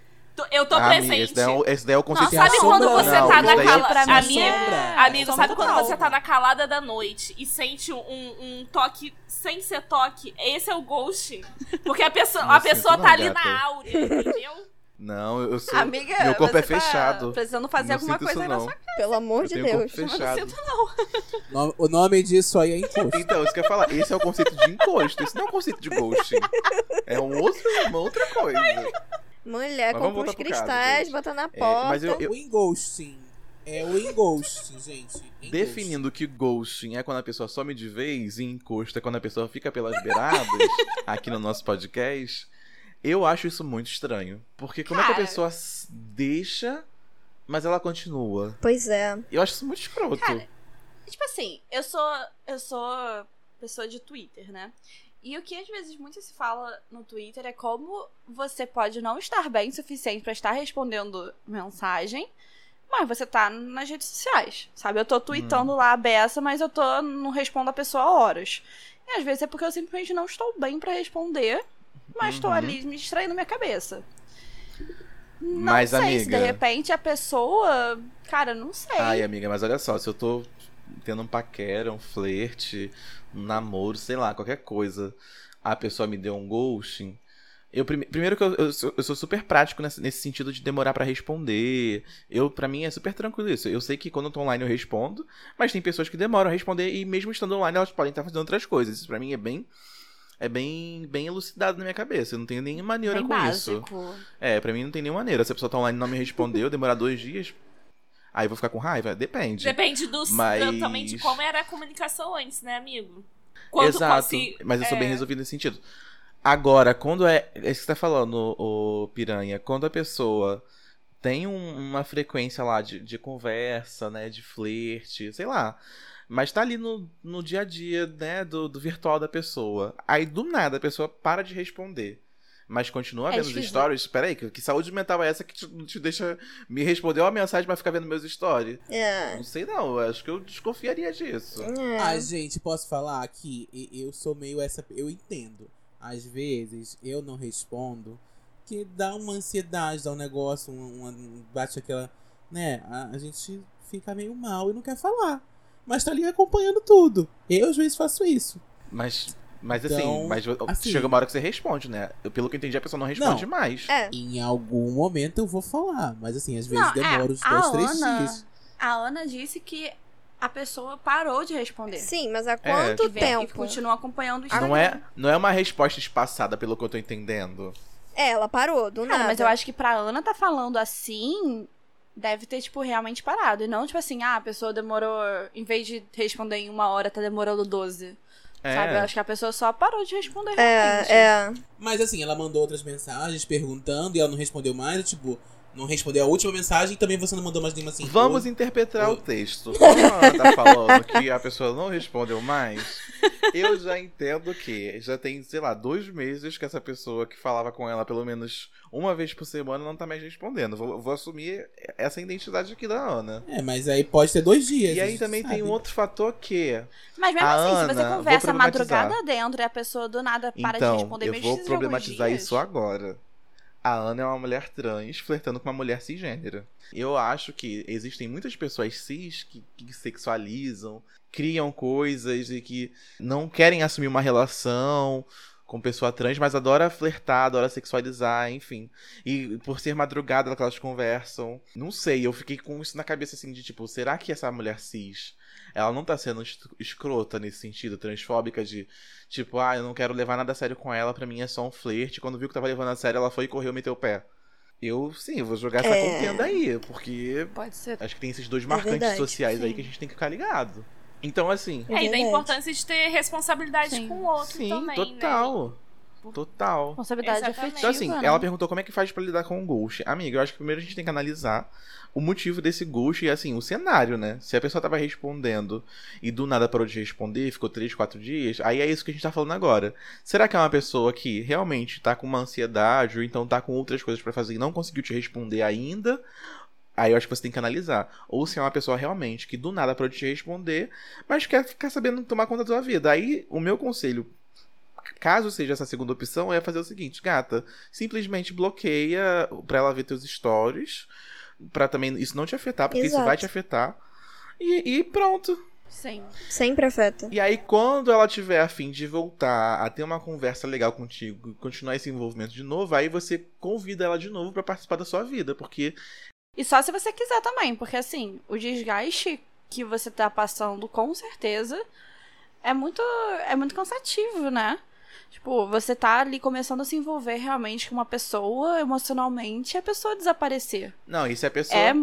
Eu 0.51 0.65
tô 0.65 0.75
Ah, 0.75 0.87
amiga, 0.87 0.95
presente. 1.05 1.21
esse 1.23 1.33
daí, 1.35 1.45
é 1.45 1.47
o, 1.49 1.63
esse 1.67 1.85
daí 1.85 1.93
é 1.95 1.97
o 1.97 2.03
conceito 2.03 2.33
Não, 2.33 2.43
de 2.43 2.49
sabe 2.49 2.59
quando 2.61 2.89
você 2.89 3.11
não, 3.11 3.27
tá 3.27 3.39
é- 3.39 3.63
calada. 3.63 4.13
Amigo, 4.17 4.39
é- 4.39 4.95
amigo, 4.97 5.25
sombra 5.31 5.47
sabe 5.47 5.55
quando 5.55 5.73
você 5.75 5.97
tá 5.97 6.09
na 6.09 6.21
calada 6.21 6.67
da 6.67 6.81
noite 6.81 7.35
e 7.37 7.45
sente 7.45 7.93
um, 7.93 7.97
um 7.99 8.67
toque 8.71 9.13
sem 9.27 9.61
ser 9.61 9.81
toque? 9.83 10.33
Esse 10.39 10.69
é 10.71 10.75
o 10.75 10.81
ghost. 10.81 11.41
Porque 11.83 12.01
a 12.01 12.09
pessoa, 12.09 12.43
Não 12.45 12.51
a 12.51 12.59
sinto 12.59 12.71
pessoa 12.75 12.97
não, 12.97 13.03
tá 13.05 13.11
ali 13.11 13.29
gata. 13.29 13.39
na 13.43 13.63
áurea, 13.65 14.01
entendeu? 14.05 14.51
Não, 14.97 15.41
eu 15.41 15.59
sou. 15.59 15.79
Amiga, 15.79 16.23
meu 16.23 16.35
corpo 16.35 16.55
é 16.57 16.61
tá 16.61 16.67
fechado. 16.67 17.31
precisando 17.33 17.67
fazer 17.67 17.89
não 17.89 17.95
alguma 17.95 18.13
sinto 18.19 18.25
coisa 18.25 18.33
isso, 18.33 18.41
aí 18.43 18.47
na 18.47 18.55
não. 18.55 18.63
sua 18.65 18.75
Pelo 18.97 19.13
amor 19.15 19.41
Eu 19.43 19.47
de 19.47 19.53
Deus. 19.63 19.71
corpo 19.71 19.89
fechado. 20.09 20.47
No- 21.51 21.75
O 21.77 21.87
nome 21.87 22.21
disso 22.23 22.59
aí 22.59 22.71
é 22.73 22.77
encosto. 22.77 23.17
Então, 23.17 23.43
isso 23.43 23.53
que 23.53 23.59
eu 23.59 23.63
ia 23.63 23.67
falar. 23.67 23.91
Esse 23.91 24.13
é 24.13 24.15
o 24.15 24.19
conceito 24.19 24.55
de 24.55 24.71
encosto. 24.71 25.23
Isso 25.23 25.35
não 25.35 25.45
é 25.45 25.47
o 25.49 25.51
conceito 25.51 25.81
de 25.81 25.89
ghosting. 25.89 26.35
É 27.07 27.19
um 27.19 27.41
outro, 27.41 27.61
uma 27.87 27.99
outra 27.99 28.25
coisa. 28.27 28.59
Mulher, 29.45 29.93
Mas 29.93 30.01
vamos 30.01 30.15
compra 30.17 30.31
uns 30.31 30.35
caso, 30.35 30.37
cristais, 30.37 30.99
gente. 31.07 31.11
bota 31.11 31.33
na 31.33 31.43
É, 31.43 31.47
porta. 31.47 31.89
mas 31.89 32.03
eu, 32.03 32.19
eu- 32.19 32.31
O 32.31 32.35
enghosting. 32.35 33.17
É 33.65 33.83
o 33.85 33.97
enghosting, 33.97 34.79
gente. 34.79 35.17
Enghosting. 35.17 35.49
definindo 35.51 36.11
que 36.11 36.25
ghosting 36.27 36.95
é 36.95 37.03
quando 37.03 37.17
a 37.17 37.23
pessoa 37.23 37.47
some 37.47 37.73
de 37.73 37.87
vez 37.89 38.37
e 38.39 38.43
encosto 38.43 38.97
é 38.97 39.01
quando 39.01 39.15
a 39.17 39.21
pessoa 39.21 39.47
fica 39.47 39.71
pelas 39.71 40.01
beiradas, 40.03 40.47
aqui 41.05 41.29
no 41.29 41.39
nosso 41.39 41.63
podcast, 41.63 42.47
eu 43.03 43.25
acho 43.25 43.47
isso 43.47 43.63
muito 43.63 43.87
estranho. 43.87 44.43
Porque 44.57 44.83
como 44.83 44.99
é 44.99 45.03
que 45.05 45.11
a 45.11 45.15
Cara. 45.15 45.27
pessoa 45.27 45.49
deixa, 45.89 46.83
mas 47.47 47.65
ela 47.65 47.79
continua? 47.79 48.57
Pois 48.61 48.87
é. 48.87 49.17
Eu 49.31 49.41
acho 49.41 49.53
isso 49.53 49.65
muito 49.65 49.81
escroto. 49.81 50.17
Cara, 50.17 50.47
Tipo 51.09 51.23
assim, 51.25 51.59
eu 51.71 51.83
sou. 51.83 52.09
Eu 52.47 52.57
sou 52.59 53.25
pessoa 53.59 53.87
de 53.87 53.99
Twitter, 53.99 54.51
né? 54.51 54.71
E 55.23 55.37
o 55.37 55.41
que 55.41 55.55
às 55.55 55.67
vezes 55.67 55.95
muito 55.97 56.19
se 56.21 56.33
fala 56.33 56.81
no 56.91 57.03
Twitter 57.03 57.45
é 57.45 57.53
como 57.53 58.07
você 58.27 58.65
pode 58.65 59.01
não 59.01 59.19
estar 59.19 59.47
bem 59.49 59.69
o 59.69 59.73
suficiente 59.73 60.23
pra 60.23 60.31
estar 60.33 60.51
respondendo 60.51 61.31
mensagem, 61.47 62.27
mas 62.89 63.07
você 63.07 63.25
tá 63.25 63.49
nas 63.49 63.87
redes 63.89 64.07
sociais. 64.07 64.67
Sabe? 64.75 64.99
Eu 64.99 65.05
tô 65.05 65.19
tweetando 65.19 65.75
lá 65.75 65.91
a 65.91 65.97
beça, 65.97 66.41
mas 66.41 66.59
eu 66.59 66.67
tô. 66.69 67.01
não 67.03 67.29
respondo 67.29 67.69
a 67.69 67.73
pessoa 67.73 68.03
há 68.03 68.11
horas. 68.11 68.63
E 69.07 69.11
às 69.19 69.23
vezes 69.23 69.43
é 69.43 69.47
porque 69.47 69.63
eu 69.65 69.71
simplesmente 69.71 70.13
não 70.13 70.25
estou 70.25 70.53
bem 70.59 70.79
pra 70.79 70.93
responder, 70.93 71.63
mas 72.19 72.39
tô 72.39 72.47
Uhum. 72.47 72.53
ali 72.53 72.81
me 72.83 72.97
distraindo 72.97 73.33
minha 73.33 73.45
cabeça. 73.45 74.03
Não 75.39 75.59
Mas, 75.73 75.89
sei 75.89 75.99
se 75.99 76.05
amiga- 76.25 76.37
de 76.39 76.45
repente 76.45 76.91
a 76.91 76.97
pessoa. 76.97 77.99
Cara, 78.29 78.53
não 78.53 78.71
sei. 78.73 78.97
Ai, 78.99 79.23
amiga, 79.23 79.49
mas 79.49 79.63
olha 79.63 79.79
só, 79.79 79.97
se 79.97 80.07
eu 80.07 80.13
tô 80.13 80.43
tendo 81.03 81.21
um 81.23 81.27
paquera, 81.27 81.91
um 81.91 81.97
flerte, 81.97 82.91
namoro, 83.33 83.97
sei 83.97 84.15
lá, 84.15 84.33
qualquer 84.33 84.57
coisa, 84.57 85.13
a 85.63 85.75
pessoa 85.75 86.07
me 86.07 86.17
deu 86.17 86.35
um 86.35 86.47
ghosting. 86.47 87.17
Eu, 87.73 87.85
prime- 87.85 88.05
primeiro 88.05 88.35
que 88.35 88.43
eu, 88.43 88.53
eu 88.55 88.73
sou, 88.73 88.93
eu 88.97 89.01
sou 89.03 89.15
super 89.15 89.43
prático 89.43 89.81
nesse, 89.81 90.01
nesse 90.01 90.21
sentido 90.21 90.51
de 90.51 90.61
demorar 90.61 90.93
pra 90.93 91.05
responder. 91.05 92.03
Eu, 92.29 92.49
para 92.51 92.67
mim 92.67 92.83
é 92.83 92.91
super 92.91 93.13
tranquilo 93.13 93.49
isso. 93.49 93.69
Eu 93.69 93.79
sei 93.79 93.95
que 93.95 94.09
quando 94.09 94.25
eu 94.25 94.31
tô 94.31 94.41
online 94.41 94.61
eu 94.63 94.67
respondo, 94.67 95.25
mas 95.57 95.71
tem 95.71 95.81
pessoas 95.81 96.09
que 96.09 96.17
demoram 96.17 96.49
a 96.49 96.53
responder 96.53 96.93
e 96.93 97.05
mesmo 97.05 97.31
estando 97.31 97.55
online 97.55 97.77
elas 97.77 97.91
podem 97.91 98.09
estar 98.09 98.23
fazendo 98.23 98.39
outras 98.39 98.65
coisas. 98.65 98.97
Isso 98.97 99.07
pra 99.07 99.19
mim 99.19 99.31
é 99.31 99.37
bem 99.37 99.65
é 100.37 100.49
bem 100.49 101.07
bem 101.09 101.27
elucidado 101.27 101.77
na 101.77 101.85
minha 101.85 101.93
cabeça. 101.93 102.35
Eu 102.35 102.39
não 102.39 102.45
tenho 102.45 102.61
nenhuma 102.61 102.83
maneira 102.89 103.19
Bem 103.19 103.27
com 103.27 103.37
isso. 103.47 103.79
básico. 103.79 104.15
É, 104.39 104.59
pra 104.59 104.73
mim 104.73 104.83
não 104.83 104.91
tem 104.91 105.01
nenhuma 105.01 105.19
maneira. 105.21 105.43
Se 105.45 105.51
a 105.53 105.55
pessoa 105.55 105.69
tá 105.69 105.77
online 105.77 105.95
e 105.95 105.99
não 105.99 106.07
me 106.09 106.17
respondeu, 106.17 106.69
demorar 106.69 106.95
dois 106.95 107.21
dias, 107.21 107.53
aí 108.33 108.45
eu 108.45 108.49
vou 108.49 108.55
ficar 108.55 108.69
com 108.69 108.77
raiva? 108.77 109.15
Depende. 109.15 109.63
Depende 109.63 110.07
do, 110.07 110.23
Mas- 110.31 110.79
também 110.79 111.05
de 111.05 111.17
como 111.19 111.41
era 111.41 111.61
a 111.61 111.63
comunicação 111.63 112.35
antes, 112.35 112.61
né, 112.61 112.77
amigo? 112.77 113.23
Quanto 113.69 113.95
Exato. 113.95 114.23
consi- 114.23 114.57
Mas 114.63 114.81
eu 114.81 114.87
sou 114.87 114.97
bem 114.97 115.07
é, 115.07 115.11
resolvido 115.11 115.39
nesse 115.39 115.51
sentido. 115.51 115.79
Agora, 116.43 116.93
quando 116.93 117.25
é. 117.25 117.49
É 117.55 117.59
isso 117.59 117.81
que 117.81 117.85
você 117.85 117.85
tá 117.87 117.95
falando, 117.95 118.55
o 118.57 119.07
Piranha. 119.13 119.59
Quando 119.59 119.85
a 119.85 119.89
pessoa 119.89 120.63
tem 121.21 121.45
um- 121.47 121.77
uma 121.77 122.03
frequência 122.03 122.63
lá 122.63 122.81
de, 122.81 122.99
de 122.99 123.17
conversa, 123.17 124.09
né? 124.09 124.27
De 124.29 124.41
flerte, 124.41 125.31
sei 125.33 125.45
lá. 125.45 125.77
Mas 126.27 126.51
tá 126.51 126.61
ali 126.61 126.77
no, 126.77 127.09
no 127.23 127.43
dia 127.43 127.61
a 127.61 127.63
dia, 127.63 128.07
né? 128.07 128.43
Do, 128.43 128.67
do 128.67 128.79
virtual 128.79 129.19
da 129.19 129.27
pessoa. 129.27 129.93
Aí 130.07 130.25
do 130.25 130.43
nada 130.43 130.77
a 130.77 130.79
pessoa 130.79 131.07
para 131.07 131.43
de 131.43 131.53
responder. 131.53 132.21
Mas 132.73 132.89
continua 132.89 133.27
É 133.27 133.31
vendo 133.31 133.41
os 133.41 133.47
esquisito. 133.49 133.69
stories. 133.69 134.07
Peraí, 134.07 134.33
que, 134.33 134.49
que 134.49 134.61
saúde 134.61 134.91
mental 134.93 135.21
é 135.21 135.27
essa 135.27 135.43
que 135.43 135.53
te, 135.53 135.67
te 135.85 135.99
deixa 135.99 136.39
me 136.69 136.83
responder 136.83 137.19
uma 137.19 137.29
mensagem, 137.29 137.67
mas 137.67 137.77
ficar 137.79 137.91
vendo 137.91 138.07
meus 138.07 138.23
stories? 138.23 138.79
É. 138.89 139.35
Não 139.35 139.43
sei 139.43 139.65
não, 139.65 139.99
acho 139.99 140.23
que 140.23 140.29
eu 140.29 140.39
desconfiaria 140.39 141.11
disso. 141.11 141.61
É. 141.63 141.97
Ah, 141.99 142.17
gente, 142.17 142.61
posso 142.61 142.87
falar 142.87 143.27
que 143.27 143.67
e- 143.73 143.89
eu 144.01 144.13
sou 144.13 144.33
meio 144.33 144.61
essa. 144.61 144.85
Eu 144.89 145.09
entendo. 145.09 145.69
Às 145.99 146.25
vezes 146.25 146.97
eu 147.03 147.21
não 147.21 147.35
respondo, 147.35 148.17
que 148.65 148.85
dá 148.85 149.13
uma 149.15 149.33
ansiedade, 149.33 150.03
dá 150.05 150.13
um 150.13 150.15
negócio, 150.15 150.71
um, 150.73 151.07
um- 151.07 151.43
bate 151.53 151.77
aquela. 151.77 152.09
Né? 152.49 152.81
A, 152.85 153.09
a 153.13 153.17
gente 153.17 153.61
fica 153.89 154.15
meio 154.15 154.33
mal 154.33 154.69
e 154.69 154.73
não 154.73 154.81
quer 154.81 154.95
falar. 154.95 155.45
Mas 155.85 156.05
tá 156.05 156.11
ali 156.11 156.23
acompanhando 156.23 156.79
tudo. 156.79 157.27
Eu 157.49 157.69
às 157.69 157.75
vezes 157.75 157.97
faço 157.97 158.23
isso. 158.23 158.61
Mas, 158.89 159.35
mas 159.61 159.85
assim, 159.85 159.95
Então, 159.95 160.27
mas 160.27 160.45
assim- 160.69 160.91
chega 160.91 161.05
uma 161.07 161.17
hora 161.17 161.25
que 161.25 161.31
você 161.31 161.39
responde, 161.39 161.89
né? 161.89 162.09
Eu, 162.23 162.31
pelo 162.31 162.49
que 162.49 162.55
eu 162.55 162.57
entendi, 162.57 162.75
a 162.77 162.81
pessoa 162.81 162.99
não 162.99 163.05
responde 163.07 163.43
Não. 163.43 163.49
mais. 163.49 163.87
É. 163.89 164.09
Em 164.11 164.41
algum 164.41 164.91
momento 164.91 165.39
eu 165.39 165.47
vou 165.47 165.61
falar. 165.61 166.15
Mas 166.19 166.35
assim, 166.35 166.57
às 166.57 166.67
vezes 166.67 166.83
Não, 166.83 166.91
é, 166.91 166.93
demora 166.93 167.31
uns 167.31 167.43
a 167.45 167.49
dois, 167.49 167.71
três 167.71 168.01
Ana- 168.01 168.17
dias. 168.19 168.45
A 168.79 168.93
Ana 168.93 169.27
disse 169.27 169.59
que 169.59 169.91
a 170.39 170.49
pessoa 170.49 170.97
parou 170.97 171.45
de 171.45 171.53
responder. 171.53 171.97
Sim, 171.99 172.31
mas 172.31 172.47
há 172.47 172.57
quanto 172.57 173.03
E 173.03 173.07
vem- 173.09 173.23
E 173.23 173.25
tempo? 173.27 173.53
continua 173.55 173.93
acompanhando 173.93 174.45
o 174.45 174.61
Não 174.61 174.75
é, 174.75 174.99
não 175.15 175.29
é 175.29 175.37
uma 175.37 175.51
resposta 175.51 175.99
espaçada, 175.99 176.57
pelo 176.57 176.75
que 176.75 176.83
eu 176.83 176.89
tô 176.89 176.97
entendendo. 176.97 177.71
É, 178.15 178.31
ela 178.31 178.49
parou, 178.49 178.89
do 178.91 179.05
nada. 179.05 179.25
mas 179.25 179.39
eu 179.39 179.47
acho 179.47 179.63
que 179.63 179.71
pra 179.71 179.93
Ana 179.93 180.21
tá 180.23 180.33
falando 180.33 180.77
assim, 180.77 181.67
deve 182.15 182.45
ter, 182.45 182.59
tipo, 182.61 182.81
realmente 182.81 183.21
parado. 183.23 183.63
E 183.63 183.67
não, 183.67 183.85
tipo 183.85 183.97
assim, 183.99 184.21
ah, 184.23 184.35
a 184.37 184.41
pessoa 184.41 184.73
demorou, 184.73 185.21
em 185.55 185.63
vez 185.63 185.85
de 185.87 186.03
responder 186.13 186.57
em 186.57 186.69
uma 186.69 186.89
hora, 186.89 187.09
tá 187.11 187.21
demorando 187.21 187.63
12. 187.63 188.17
É. 188.63 188.75
Sabe? 188.75 188.93
Eu 188.93 188.99
acho 188.99 189.13
que 189.13 189.19
a 189.19 189.23
pessoa 189.23 189.51
só 189.51 189.73
parou 189.73 190.03
de 190.05 190.15
responder 190.15 190.53
realmente. 190.55 191.11
É, 191.11 191.15
é. 191.15 191.53
Mas 191.79 191.99
assim, 191.99 192.21
ela 192.21 192.35
mandou 192.35 192.61
outras 192.61 192.83
mensagens 192.83 193.43
perguntando 193.43 194.15
e 194.15 194.19
ela 194.19 194.29
não 194.29 194.37
respondeu 194.37 194.73
mais, 194.73 195.09
tipo, 195.09 195.39
não 195.73 195.85
respondeu 195.85 196.23
a 196.23 196.27
última 196.27 196.51
mensagem 196.51 196.93
e 196.95 196.97
também 196.97 197.17
você 197.17 197.35
não 197.35 197.43
mandou 197.43 197.61
mais 197.61 197.73
nenhuma 197.73 197.91
assim. 197.91 198.05
Vamos 198.05 198.45
interpretar 198.45 199.09
Oi. 199.09 199.15
o 199.15 199.17
texto. 199.17 199.73
Como 199.73 200.05
a 200.05 200.27
Ana 200.27 200.37
tá 200.37 200.51
falando 200.55 201.03
que 201.03 201.29
a 201.29 201.39
pessoa 201.39 201.73
não 201.73 201.89
respondeu 201.89 202.41
mais, 202.41 202.99
eu 203.53 203.79
já 203.79 203.97
entendo 203.99 204.53
que 204.53 204.99
já 204.99 205.17
tem, 205.17 205.41
sei 205.43 205.59
lá, 205.59 205.73
dois 205.73 206.07
meses 206.09 206.57
que 206.57 206.65
essa 206.65 206.81
pessoa 206.81 207.25
que 207.25 207.37
falava 207.37 207.71
com 207.71 207.89
ela 207.89 208.05
pelo 208.05 208.25
menos 208.25 208.69
uma 208.91 209.15
vez 209.15 209.33
por 209.33 209.45
semana 209.45 209.83
não 209.83 209.95
tá 209.95 210.05
mais 210.05 210.21
respondendo. 210.21 210.75
Vou, 210.75 211.01
vou 211.01 211.13
assumir 211.13 211.69
essa 211.97 212.19
identidade 212.19 212.73
aqui 212.73 212.87
da 212.87 212.99
Ana. 212.99 213.43
É, 213.47 213.61
mas 213.61 213.87
aí 213.87 214.03
pode 214.03 214.33
ter 214.33 214.41
dois 214.41 214.67
dias. 214.67 214.97
E 214.97 215.01
a 215.01 215.05
aí 215.05 215.17
também 215.17 215.41
tem 215.41 215.59
sabe. 215.59 215.63
um 215.63 215.69
outro 215.69 215.93
fator 215.93 216.33
que. 216.33 216.83
Mas 217.17 217.33
mesmo 217.33 217.47
A 217.47 217.53
assim, 217.53 217.69
se 217.69 217.75
Ana, 217.75 217.93
você 217.93 218.03
vou 218.03 218.17
conversa 218.17 218.53
madrugada 218.53 219.23
dentro 219.23 219.61
e 219.61 219.63
a 219.63 219.69
pessoa 219.69 220.09
do 220.09 220.21
nada 220.21 220.51
para 220.51 220.71
de 220.71 220.77
Então, 220.77 220.97
responder 220.97 221.27
eu 221.27 221.31
mesmo 221.31 221.55
vou 221.55 221.65
problematizar 221.65 222.31
isso 222.31 222.57
agora. 222.57 223.17
A 223.83 223.95
Ana 223.95 224.21
é 224.21 224.25
uma 224.25 224.37
mulher 224.37 224.69
trans 224.69 225.19
flertando 225.19 225.59
com 225.59 225.67
uma 225.67 225.73
mulher 225.73 226.01
cisgênera. 226.01 226.67
Eu 226.93 227.17
acho 227.17 227.51
que 227.51 227.83
existem 227.87 228.27
muitas 228.27 228.55
pessoas 228.55 228.99
cis 228.99 229.43
que, 229.43 229.63
que 229.75 229.91
sexualizam, 229.91 231.01
criam 231.31 231.71
coisas 231.71 232.51
e 232.51 232.61
que 232.61 232.91
não 233.19 233.49
querem 233.49 233.81
assumir 233.81 234.07
uma 234.07 234.21
relação 234.21 235.25
com 235.65 235.79
pessoa 235.79 236.11
trans, 236.11 236.37
mas 236.37 236.53
adora 236.53 236.89
flertar, 236.89 237.45
adora 237.45 237.69
sexualizar, 237.69 238.51
enfim. 238.51 238.89
E 239.25 239.57
por 239.59 239.79
ser 239.79 239.95
madrugada 239.95 240.53
que 240.53 240.61
elas 240.61 240.77
conversam. 240.77 241.61
Não 241.73 241.91
sei, 241.91 242.27
eu 242.27 242.33
fiquei 242.33 242.57
com 242.57 242.81
isso 242.81 242.97
na 242.97 243.05
cabeça 243.05 243.35
assim 243.35 243.53
de 243.53 243.63
tipo, 243.63 243.87
será 243.87 244.17
que 244.17 244.31
essa 244.33 244.51
mulher 244.51 244.79
cis 244.79 245.33
ela 245.73 245.91
não 245.91 246.03
tá 246.05 246.17
sendo 246.17 246.41
es- 246.41 246.59
escrota 246.79 247.39
nesse 247.39 247.59
sentido, 247.59 247.97
transfóbica 247.97 248.63
de 248.63 248.87
tipo, 249.29 249.59
ah, 249.59 249.75
eu 249.77 249.83
não 249.83 249.93
quero 249.93 250.13
levar 250.13 250.37
nada 250.37 250.51
a 250.51 250.55
sério 250.55 250.75
com 250.75 250.93
ela, 250.93 251.13
pra 251.13 251.25
mim 251.25 251.41
é 251.41 251.47
só 251.47 251.65
um 251.67 251.71
flerte. 251.71 252.19
Quando 252.21 252.37
viu 252.37 252.47
que 252.47 252.53
tava 252.53 252.67
levando 252.67 252.89
a 252.89 252.95
sério, 252.95 253.17
ela 253.17 253.31
foi 253.31 253.45
e 253.45 253.47
correu 253.47 253.71
e 253.71 253.73
meteu 253.75 253.93
o 253.93 253.95
pé. 253.95 254.25
Eu, 254.81 255.13
sim, 255.13 255.43
vou 255.43 255.55
jogar 255.55 255.79
essa 255.85 255.89
É. 255.95 256.01
contenda 256.15 256.43
aí, 256.45 256.79
porque 256.79 257.47
Pode 257.53 257.75
ser. 257.75 257.97
acho 258.01 258.15
que 258.15 258.21
tem 258.21 258.31
esses 258.31 258.47
dois 258.49 258.65
marcantes 258.65 258.91
verdade, 258.99 259.17
sociais 259.17 259.61
aí 259.61 259.69
sim. 259.69 259.75
que 259.75 259.81
a 259.81 259.83
gente 259.83 259.99
tem 259.99 260.07
que 260.07 260.15
ficar 260.15 260.27
ligado. 260.29 260.83
Então, 261.23 261.51
assim, 261.51 261.85
É 261.87 261.93
É, 261.97 262.03
e 262.05 262.09
da 262.11 262.17
importância 262.17 262.73
de 262.73 262.83
ter 262.85 263.09
responsabilidade 263.09 263.91
Sim. 263.95 264.07
com 264.07 264.21
o 264.21 264.25
outro 264.25 264.57
sim, 264.57 264.69
também, 264.69 264.97
né? 264.97 265.05
Total. 266.21 266.33
Total. 266.33 266.87
Responsabilidade 266.89 267.37
Exatamente. 267.39 267.59
afetiva. 267.59 267.79
Então, 267.79 267.89
assim, 267.89 268.09
né? 268.09 268.27
ela 268.27 268.39
perguntou 268.39 268.67
como 268.67 268.79
é 268.79 268.83
que 268.83 268.91
faz 268.91 269.11
pra 269.11 269.23
lidar 269.23 269.43
com 269.43 269.61
o 269.61 269.65
ghost. 269.65 270.03
Amiga, 270.05 270.37
eu 270.37 270.41
acho 270.41 270.53
que 270.53 270.57
primeiro 270.57 270.79
a 270.79 270.83
gente 270.83 270.95
tem 270.95 271.03
que 271.03 271.09
analisar 271.09 271.71
o 272.13 272.19
motivo 272.19 272.61
desse 272.61 272.83
ghost 272.83 273.23
e, 273.25 273.29
assim, 273.29 273.55
o 273.55 273.61
cenário, 273.61 274.17
né? 274.17 274.37
Se 274.41 274.57
a 274.57 274.61
pessoa 274.61 274.81
tava 274.81 274.97
respondendo 274.97 275.83
e 276.21 276.29
do 276.29 276.45
nada 276.45 276.67
parou 276.67 276.85
de 276.85 276.99
responder, 276.99 277.51
ficou 277.51 277.69
três, 277.69 277.95
quatro 277.95 278.19
dias, 278.19 278.59
aí 278.61 278.81
é 278.81 278.85
isso 278.85 279.03
que 279.03 279.11
a 279.11 279.13
gente 279.13 279.23
tá 279.23 279.31
falando 279.31 279.53
agora. 279.53 279.95
Será 280.23 280.47
que 280.47 280.55
é 280.55 280.59
uma 280.59 280.69
pessoa 280.69 281.13
que 281.13 281.41
realmente 281.41 282.01
tá 282.01 282.15
com 282.15 282.27
uma 282.27 282.39
ansiedade 282.39 283.17
ou 283.17 283.23
então 283.23 283.47
tá 283.47 283.61
com 283.61 283.71
outras 283.73 284.03
coisas 284.03 284.21
pra 284.21 284.33
fazer 284.33 284.55
e 284.55 284.57
não 284.57 284.73
conseguiu 284.73 285.03
te 285.03 285.13
responder 285.13 285.61
ainda? 285.61 286.21
Aí 286.95 287.11
eu 287.11 287.17
acho 287.17 287.27
que 287.27 287.35
você 287.35 287.43
tem 287.43 287.51
que 287.51 287.59
analisar. 287.59 288.11
Ou 288.27 288.45
se 288.45 288.59
é 288.59 288.61
uma 288.61 288.69
pessoa 288.69 288.97
realmente 288.97 289.47
que 289.47 289.55
do 289.55 289.71
nada 289.71 289.95
parou 289.95 290.09
de 290.09 290.17
te 290.17 290.25
responder, 290.25 290.89
mas 291.27 291.45
quer 291.45 291.65
ficar 291.65 291.89
sabendo 291.89 292.23
tomar 292.23 292.45
conta 292.45 292.63
da 292.63 292.67
sua 292.67 292.81
vida. 292.81 293.09
Aí 293.09 293.45
o 293.49 293.59
meu 293.59 293.77
conselho 293.77 294.27
caso 295.21 295.51
seja 295.51 295.73
essa 295.73 295.85
segunda 295.85 296.11
opção, 296.11 296.51
é 296.51 296.59
fazer 296.59 296.79
o 296.79 296.83
seguinte, 296.83 297.21
gata, 297.21 297.63
simplesmente 297.91 298.51
bloqueia 298.51 299.47
pra 299.67 299.77
ela 299.77 299.93
ver 299.93 300.03
teus 300.03 300.23
stories, 300.23 301.07
pra 301.71 301.87
também 301.87 302.19
isso 302.19 302.35
não 302.35 302.45
te 302.45 302.55
afetar, 302.55 302.89
porque 302.89 303.05
isso 303.05 303.15
Exato. 303.15 303.25
vai 303.25 303.37
te 303.37 303.45
afetar. 303.45 303.95
E, 304.59 304.97
e 304.97 305.03
pronto. 305.03 305.57
Sim. 305.87 306.23
Sempre 306.49 306.85
afeta. 306.85 307.29
E 307.31 307.39
aí, 307.39 307.57
quando 307.57 308.11
ela 308.11 308.27
tiver 308.27 308.61
a 308.61 308.67
fim 308.67 308.89
de 308.89 309.05
voltar 309.05 309.85
a 309.85 309.89
ter 309.89 310.03
uma 310.03 310.19
conversa 310.19 310.65
legal 310.65 310.91
contigo, 310.93 311.53
continuar 311.55 311.95
esse 311.95 312.09
envolvimento 312.09 312.53
de 312.53 312.63
novo, 312.63 312.95
aí 312.95 313.07
você 313.07 313.45
convida 313.59 314.05
ela 314.05 314.17
de 314.17 314.29
novo 314.29 314.51
pra 314.51 314.63
participar 314.63 314.95
da 314.95 315.05
sua 315.05 315.23
vida, 315.23 315.53
porque 315.53 315.93
E 316.57 316.63
só 316.65 316.81
se 316.81 316.91
você 316.91 317.13
quiser 317.13 317.41
também, 317.41 317.75
porque 317.75 317.97
assim, 317.97 318.39
o 318.47 318.57
desgaste 318.57 319.39
que 319.69 319.83
você 319.83 320.09
tá 320.09 320.29
passando, 320.29 320.87
com 320.87 321.13
certeza, 321.13 321.79
é 322.63 322.73
muito, 322.73 323.01
é 323.47 323.55
muito 323.55 323.75
cansativo, 323.75 324.49
né? 324.49 324.79
Tipo, 325.29 325.67
você 325.67 325.95
tá 325.95 326.19
ali 326.19 326.39
começando 326.39 326.81
a 326.81 326.85
se 326.85 326.95
envolver 326.95 327.35
realmente 327.37 327.89
com 327.89 327.95
uma 327.95 328.05
pessoa 328.05 328.79
emocionalmente 328.79 329.75
e 329.75 329.77
a 329.77 329.81
pessoa 329.81 330.15
desaparecer. 330.15 330.93
não, 331.07 331.33
se 331.35 331.45
a 331.45 331.51
pessoa 331.51 331.79
É 331.79 331.93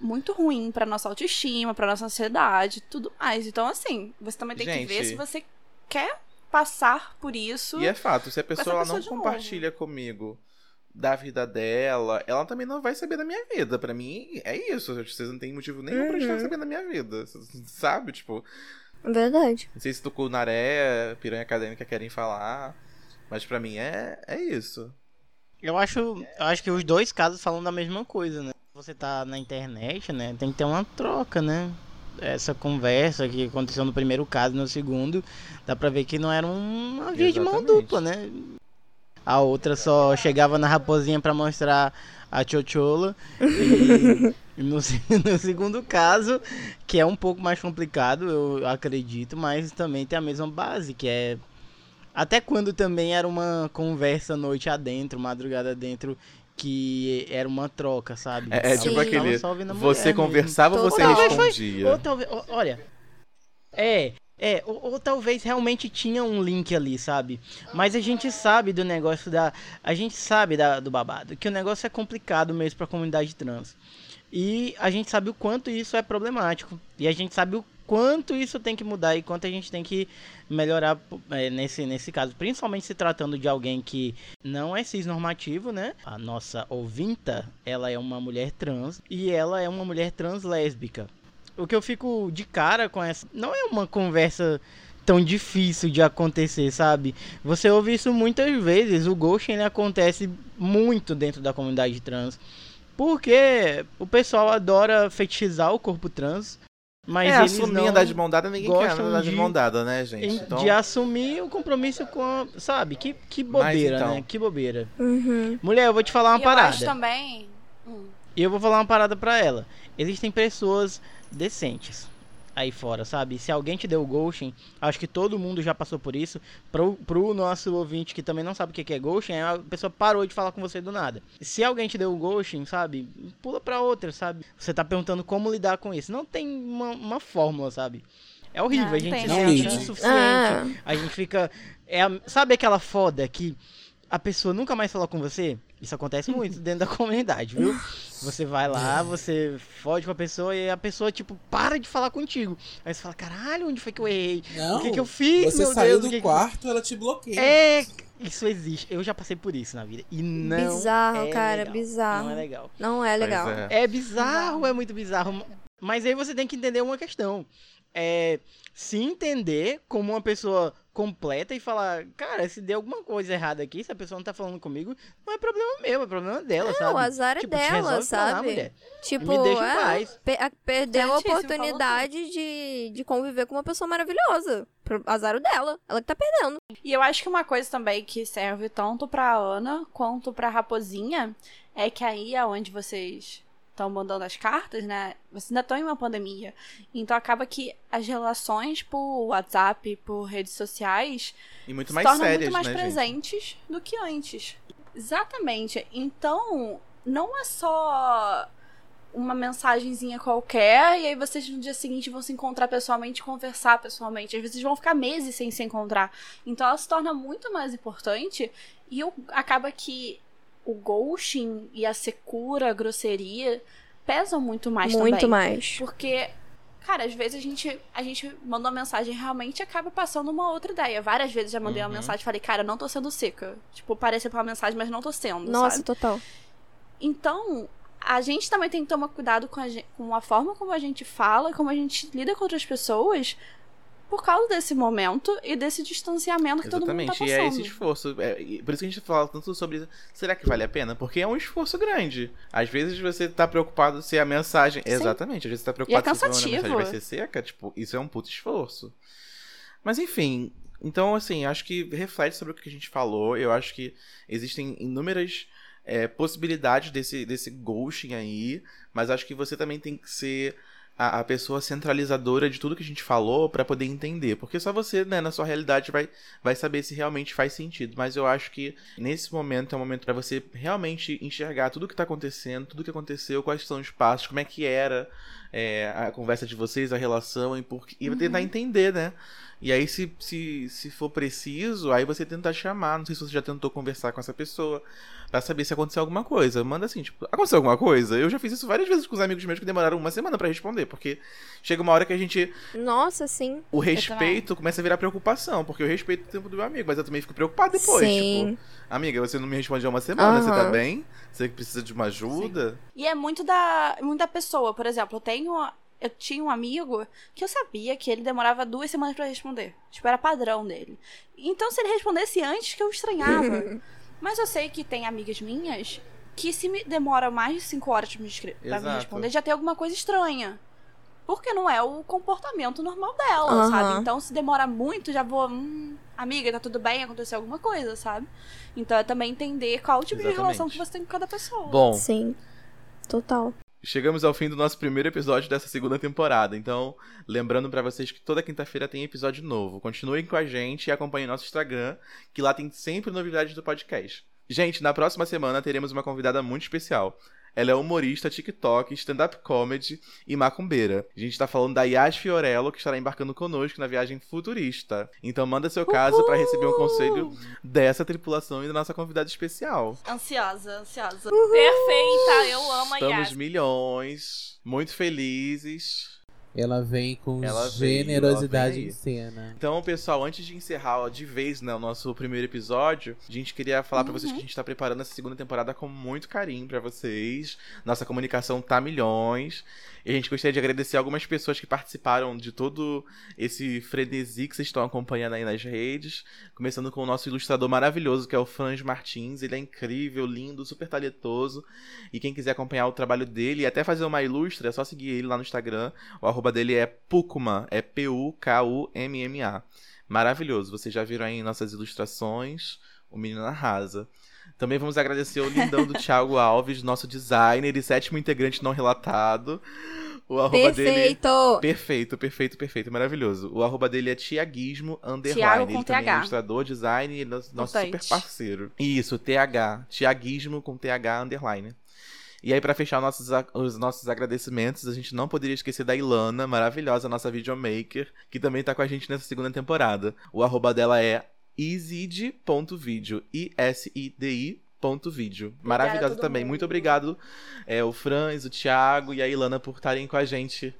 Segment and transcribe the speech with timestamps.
[0.00, 3.46] muito ruim pra nossa autoestima, pra nossa ansiedade, tudo mais.
[3.46, 5.08] Então, assim, você também tem que ver Gente.
[5.08, 5.44] se você
[5.88, 7.80] quer passar por isso.
[7.80, 9.22] E é fato, se a pessoa, pessoa não de novo.
[9.22, 10.38] compartilha comigo
[10.94, 13.78] da vida dela, ela também não vai saber da minha vida.
[13.78, 14.94] Pra mim, é isso.
[14.94, 16.40] Vocês não têm motivo nenhum pra estar Uhum.
[16.40, 17.24] sabendo da minha vida.
[17.66, 18.12] Sabe?
[18.12, 18.44] Tipo,
[19.04, 19.68] Verdade.
[19.74, 22.74] não sei se tocou Naré, Piranha Acadêmica querem falar.
[23.30, 24.92] Mas pra mim é, é isso.
[25.62, 28.52] Eu acho, eu acho que os dois casos falam da mesma coisa, né?
[28.74, 30.34] Você tá na internet, né?
[30.38, 31.70] Tem que ter uma troca, né?
[32.20, 35.22] Essa conversa que aconteceu no primeiro caso e no segundo,
[35.66, 38.30] dá pra ver que não era uma via de mão dupla, né?
[39.24, 41.94] A outra só chegava na raposinha pra mostrar
[42.34, 43.14] a chochola.
[44.56, 44.76] E, e no,
[45.24, 46.40] no segundo caso,
[46.86, 51.08] que é um pouco mais complicado, eu acredito, mas também tem a mesma base, que
[51.08, 51.36] é
[52.14, 56.16] até quando também era uma conversa noite adentro, madrugada adentro,
[56.56, 58.48] que era uma troca, sabe?
[58.52, 59.36] É, é tipo aquele.
[59.38, 60.22] Você mesmo.
[60.22, 61.28] conversava, você Total.
[61.28, 61.90] Respondia.
[61.90, 62.80] Ou talvez, olha,
[63.72, 67.40] é, é, ou, ou talvez realmente tinha um link ali, sabe?
[67.72, 71.52] Mas a gente sabe do negócio da, a gente sabe da, do babado, que o
[71.52, 73.76] negócio é complicado mesmo pra comunidade trans.
[74.32, 76.80] E a gente sabe o quanto isso é problemático.
[76.98, 79.84] E a gente sabe o quanto isso tem que mudar e quanto a gente tem
[79.84, 80.08] que
[80.50, 80.98] melhorar
[81.30, 82.34] é, nesse, nesse caso.
[82.34, 85.94] Principalmente se tratando de alguém que não é cisnormativo, né?
[86.04, 91.06] A nossa ouvinta, ela é uma mulher trans e ela é uma mulher trans lésbica.
[91.56, 93.26] O que eu fico de cara com essa.
[93.32, 94.60] Não é uma conversa
[95.06, 97.14] tão difícil de acontecer, sabe?
[97.44, 99.06] Você ouve isso muitas vezes.
[99.06, 102.38] O ghosting ele acontece muito dentro da comunidade trans.
[102.96, 106.58] Porque o pessoal adora fetichizar o corpo trans.
[107.06, 109.52] Mas é, eles assumir não andar de mão dada, ninguém quer andar de, de- mão
[109.52, 110.26] dada, né, gente?
[110.36, 112.96] Então, de assumir o compromisso com a, sabe?
[112.96, 114.14] Que, que bobeira, então.
[114.14, 114.24] né?
[114.26, 114.88] Que bobeira.
[114.98, 115.58] Uhum.
[115.62, 116.68] Mulher, eu vou te falar uma e eu parada.
[116.68, 117.46] acho também.
[117.86, 118.06] Hum.
[118.34, 119.66] E eu vou falar uma parada pra ela.
[119.98, 120.98] Existem pessoas
[121.34, 122.08] decentes.
[122.56, 123.36] aí fora, sabe?
[123.36, 126.40] Se alguém te deu ghosting, acho que todo mundo já passou por isso.
[126.70, 130.24] Pro, pro nosso ouvinte que também não sabe o que é ghosting, a pessoa parou
[130.24, 131.20] de falar com você do nada.
[131.40, 133.08] Se alguém te deu ghosting, sabe?
[133.42, 134.44] Pula pra outra, sabe?
[134.56, 136.12] Você tá perguntando como lidar com isso.
[136.12, 138.04] Não tem uma, uma fórmula, sabe?
[138.52, 139.36] É horrível, Não, a gente não.
[139.36, 139.50] Não.
[139.52, 140.04] insuficiente.
[140.04, 140.64] Ah.
[140.84, 141.50] A gente fica.
[141.88, 143.56] É sabe aquela foda que
[144.08, 145.58] a pessoa nunca mais falou com você?
[145.80, 147.74] Isso acontece muito dentro da comunidade, viu?
[148.22, 152.10] Você vai lá, você fode com a pessoa e a pessoa, tipo, para de falar
[152.10, 152.56] contigo.
[152.84, 154.42] Aí você fala, caralho, onde foi que eu errei?
[154.56, 156.02] Não, o que, que eu fiz, você meu saiu Deus?
[156.04, 157.38] do que que- quarto, ela te bloqueia.
[157.38, 157.86] É,
[158.18, 158.86] isso existe.
[158.88, 160.04] Eu já passei por isso na vida.
[160.10, 160.56] E não.
[160.76, 161.72] bizarro, é cara, legal.
[161.72, 162.24] bizarro.
[162.24, 162.70] Não é legal.
[162.78, 163.50] Não é legal.
[163.50, 163.68] É.
[163.82, 165.44] É bizarro, é muito bizarro.
[165.80, 167.44] Mas aí você tem que entender uma questão.
[167.92, 168.40] É
[168.72, 173.82] se entender como uma pessoa completa e falar, cara, se deu alguma coisa errada aqui,
[173.84, 174.94] se a pessoa não tá falando comigo,
[175.26, 176.94] não é problema meu, é problema dela, Não, sabe?
[176.94, 178.48] o azar é Tipo, dela, lá, sabe?
[178.48, 178.72] mulher.
[179.02, 180.20] Tipo, Me deixa em é, paz.
[180.64, 184.66] perdeu a oportunidade de, de conviver com uma pessoa maravilhosa.
[184.82, 185.78] Pro- Azar dela.
[185.88, 186.56] Ela que tá perdendo.
[186.82, 191.34] E eu acho que uma coisa também que serve tanto pra Ana quanto pra Raposinha
[191.74, 193.43] é que aí é onde vocês
[193.74, 195.14] estão mandando as cartas, né?
[195.32, 196.54] Vocês ainda estão em uma pandemia.
[196.94, 201.34] Então acaba que as relações por WhatsApp, por redes sociais,
[201.66, 202.80] E muito se mais tornam sérias, muito mais né, gente?
[202.82, 204.56] presentes do que antes.
[204.94, 205.86] Exatamente.
[205.92, 208.48] Então, não é só
[209.12, 214.34] uma mensagenzinha qualquer e aí vocês no dia seguinte vão se encontrar pessoalmente conversar pessoalmente.
[214.36, 216.12] Às vezes vão ficar meses sem se encontrar.
[216.46, 218.50] Então ela se torna muito mais importante
[218.90, 220.20] e o- acaba que
[220.64, 223.62] o ghosting e a secura, a grosseria
[224.06, 225.28] pesam muito mais Muito também.
[225.30, 225.76] mais.
[225.78, 226.30] Porque,
[226.86, 230.50] cara, às vezes a gente, a gente manda uma mensagem e realmente acaba passando uma
[230.52, 231.00] outra ideia.
[231.02, 231.88] Várias vezes já mandei Uhum.
[231.88, 233.56] uma mensagem e falei, cara, não tô sendo seca.
[233.72, 235.84] Tipo, parece uma mensagem, mas não tô sendo, Nossa, sabe?
[235.84, 236.20] total.
[237.00, 237.68] Então,
[238.00, 240.78] a gente também tem que tomar cuidado com a, gen- com a forma como a
[240.78, 243.36] gente fala, como a gente lida com outras pessoas,
[244.14, 247.44] por causa desse momento e desse distanciamento que todo mundo Exatamente, tá e passando.
[247.44, 248.20] é esse esforço.
[248.20, 250.94] É, e por isso que a gente fala tanto sobre será que vale a pena?
[250.94, 252.30] Porque é um esforço grande.
[252.52, 254.84] Às vezes você tá preocupado se a mensagem.
[254.84, 254.92] Sim.
[254.92, 257.42] Exatamente, às vezes você tá preocupado E é se a mensagem vai ser seca.
[257.42, 258.94] Tipo, isso é um puto esforço.
[259.82, 263.36] Mas enfim, então assim, acho que reflete sobre o que a gente falou.
[263.36, 263.94] Eu acho que
[264.28, 265.48] existem inúmeras
[265.84, 268.62] é, possibilidades desse, desse ghosting aí.
[268.92, 270.54] Mas acho que você também tem que ser
[270.96, 274.36] a, a pessoa centralizadora de tudo que a gente falou pra poder entender.
[274.36, 276.08] Porque só você, né, na sua realidade, vai,
[276.42, 277.94] vai saber se realmente faz sentido.
[277.96, 281.96] Mas eu acho que nesse momento é um momento pra você realmente enxergar tudo que
[281.96, 285.08] tá acontecendo, tudo que aconteceu, quais são os passos, como é que era
[285.52, 289.12] é, a conversa de vocês, a relação, e, por, e tentar entender, né?
[289.64, 292.98] E aí, se, se, se for preciso, aí você tenta chamar.
[292.98, 294.82] Não sei se você já tentou conversar com essa pessoa
[295.30, 296.62] pra saber se aconteceu alguma coisa.
[296.62, 298.18] Manda assim, tipo, aconteceu alguma coisa?
[298.18, 300.48] Eu já fiz isso várias vezes com os amigos meus que demoraram uma semana pra
[300.48, 301.18] responder, porque
[301.62, 302.52] chega uma hora que a gente.
[302.74, 303.62] Nossa, sim.
[303.72, 306.98] O respeito começa a virar preocupação, porque eu respeito o tempo do meu amigo, mas
[306.98, 308.06] eu também fico preocupado depois.
[308.06, 308.50] Sim.
[308.50, 311.06] Tipo, amiga, você não me respondeu há uma semana, você tá bem?
[311.32, 312.78] Você precisa de uma ajuda?
[312.94, 314.74] E é muito da, muito da pessoa.
[314.74, 315.54] Por exemplo, eu tenho.
[316.04, 319.74] Eu tinha um amigo que eu sabia que ele demorava duas semanas pra responder.
[319.90, 320.98] Tipo, era padrão dele.
[321.38, 323.80] Então, se ele respondesse antes, que eu estranhava.
[324.20, 326.02] Mas eu sei que tem amigas minhas
[326.36, 328.30] que se me demora mais de cinco horas pra me,
[328.68, 330.60] pra me responder, já tem alguma coisa estranha.
[331.26, 333.70] Porque não é o comportamento normal dela, Aham.
[333.70, 334.02] sabe?
[334.02, 335.48] Então, se demora muito, já vou.
[335.48, 337.02] Hum, amiga, tá tudo bem?
[337.02, 338.28] Aconteceu alguma coisa, sabe?
[338.76, 340.72] Então, é também entender qual o tipo de relação Exatamente.
[340.72, 341.70] que você tem com cada pessoa.
[341.70, 342.36] Bom, Sim.
[343.08, 343.54] Total.
[343.84, 346.56] Chegamos ao fim do nosso primeiro episódio dessa segunda temporada.
[346.56, 346.96] Então,
[347.28, 349.78] lembrando pra vocês que toda quinta-feira tem episódio novo.
[349.78, 351.96] Continuem com a gente e acompanhem nosso Instagram,
[352.32, 354.24] que lá tem sempre novidades do podcast.
[354.48, 357.18] Gente, na próxima semana teremos uma convidada muito especial.
[357.56, 361.06] Ela é humorista, TikTok, stand-up comedy e macumbeira.
[361.16, 365.08] A gente tá falando da Yas Fiorello, que estará embarcando conosco na viagem futurista.
[365.22, 367.30] Então manda seu caso pra receber um conselho
[367.62, 369.98] dessa tripulação e da nossa convidada especial.
[370.08, 371.30] Ansiosa, ansiosa.
[371.30, 373.32] Perfeita, eu amo a Estamos Yas.
[373.32, 376.13] milhões, muito felizes.
[376.56, 378.88] Ela vem com Ela generosidade vem aí.
[378.88, 379.54] em cena.
[379.56, 383.52] Então, pessoal, antes de encerrar ó, de vez né, o nosso primeiro episódio, a gente
[383.52, 386.68] queria falar pra vocês que a gente tá preparando essa segunda temporada com muito carinho
[386.68, 387.58] pra vocês.
[387.84, 389.64] Nossa comunicação tá milhões.
[390.06, 393.06] E a gente gostaria de agradecer algumas pessoas que participaram de todo
[393.38, 396.24] esse frenesi que vocês estão acompanhando aí nas redes.
[396.54, 399.42] Começando com o nosso ilustrador maravilhoso, que é o Franz Martins.
[399.42, 401.64] Ele é incrível, lindo, super talentoso.
[402.12, 405.08] E quem quiser acompanhar o trabalho dele e até fazer uma ilustra, é só seguir
[405.08, 405.90] ele lá no Instagram.
[406.20, 409.62] O arroba dele é Pukuma, é P-U-K-U-M-M-A.
[410.06, 412.78] Maravilhoso, vocês já viram aí nossas ilustrações,
[413.10, 414.06] o menino arrasa.
[414.58, 419.60] Também vamos agradecer o lindão do Thiago Alves, nosso designer e sétimo integrante não relatado.
[420.28, 420.90] O arroba dele.
[420.90, 421.58] Perfeito!
[421.60, 423.50] Perfeito, perfeito, perfeito, maravilhoso.
[423.50, 425.40] O arroba dele é Tiaguismo Underline.
[425.40, 426.16] Thiago com Ele também é TH.
[426.18, 428.72] ilustrador, design e nosso, nosso super parceiro.
[428.78, 429.86] Isso, TH.
[429.88, 431.74] Tiaguismo com TH Underline.
[432.44, 436.46] E aí, pra fechar nossos, os nossos agradecimentos, a gente não poderia esquecer da Ilana,
[436.46, 440.14] maravilhosa, nossa videomaker, que também tá com a gente nessa segunda temporada.
[440.30, 441.24] O arroba dela é
[441.56, 444.60] isid.video, I-S-I-D-I.
[444.78, 445.54] Ponto vídeo.
[445.62, 446.42] Maravilhosa também.
[446.42, 446.50] mundo.
[446.50, 447.16] Muito obrigado,
[447.66, 450.74] é, o Franz, o Thiago e a Ilana por estarem com a gente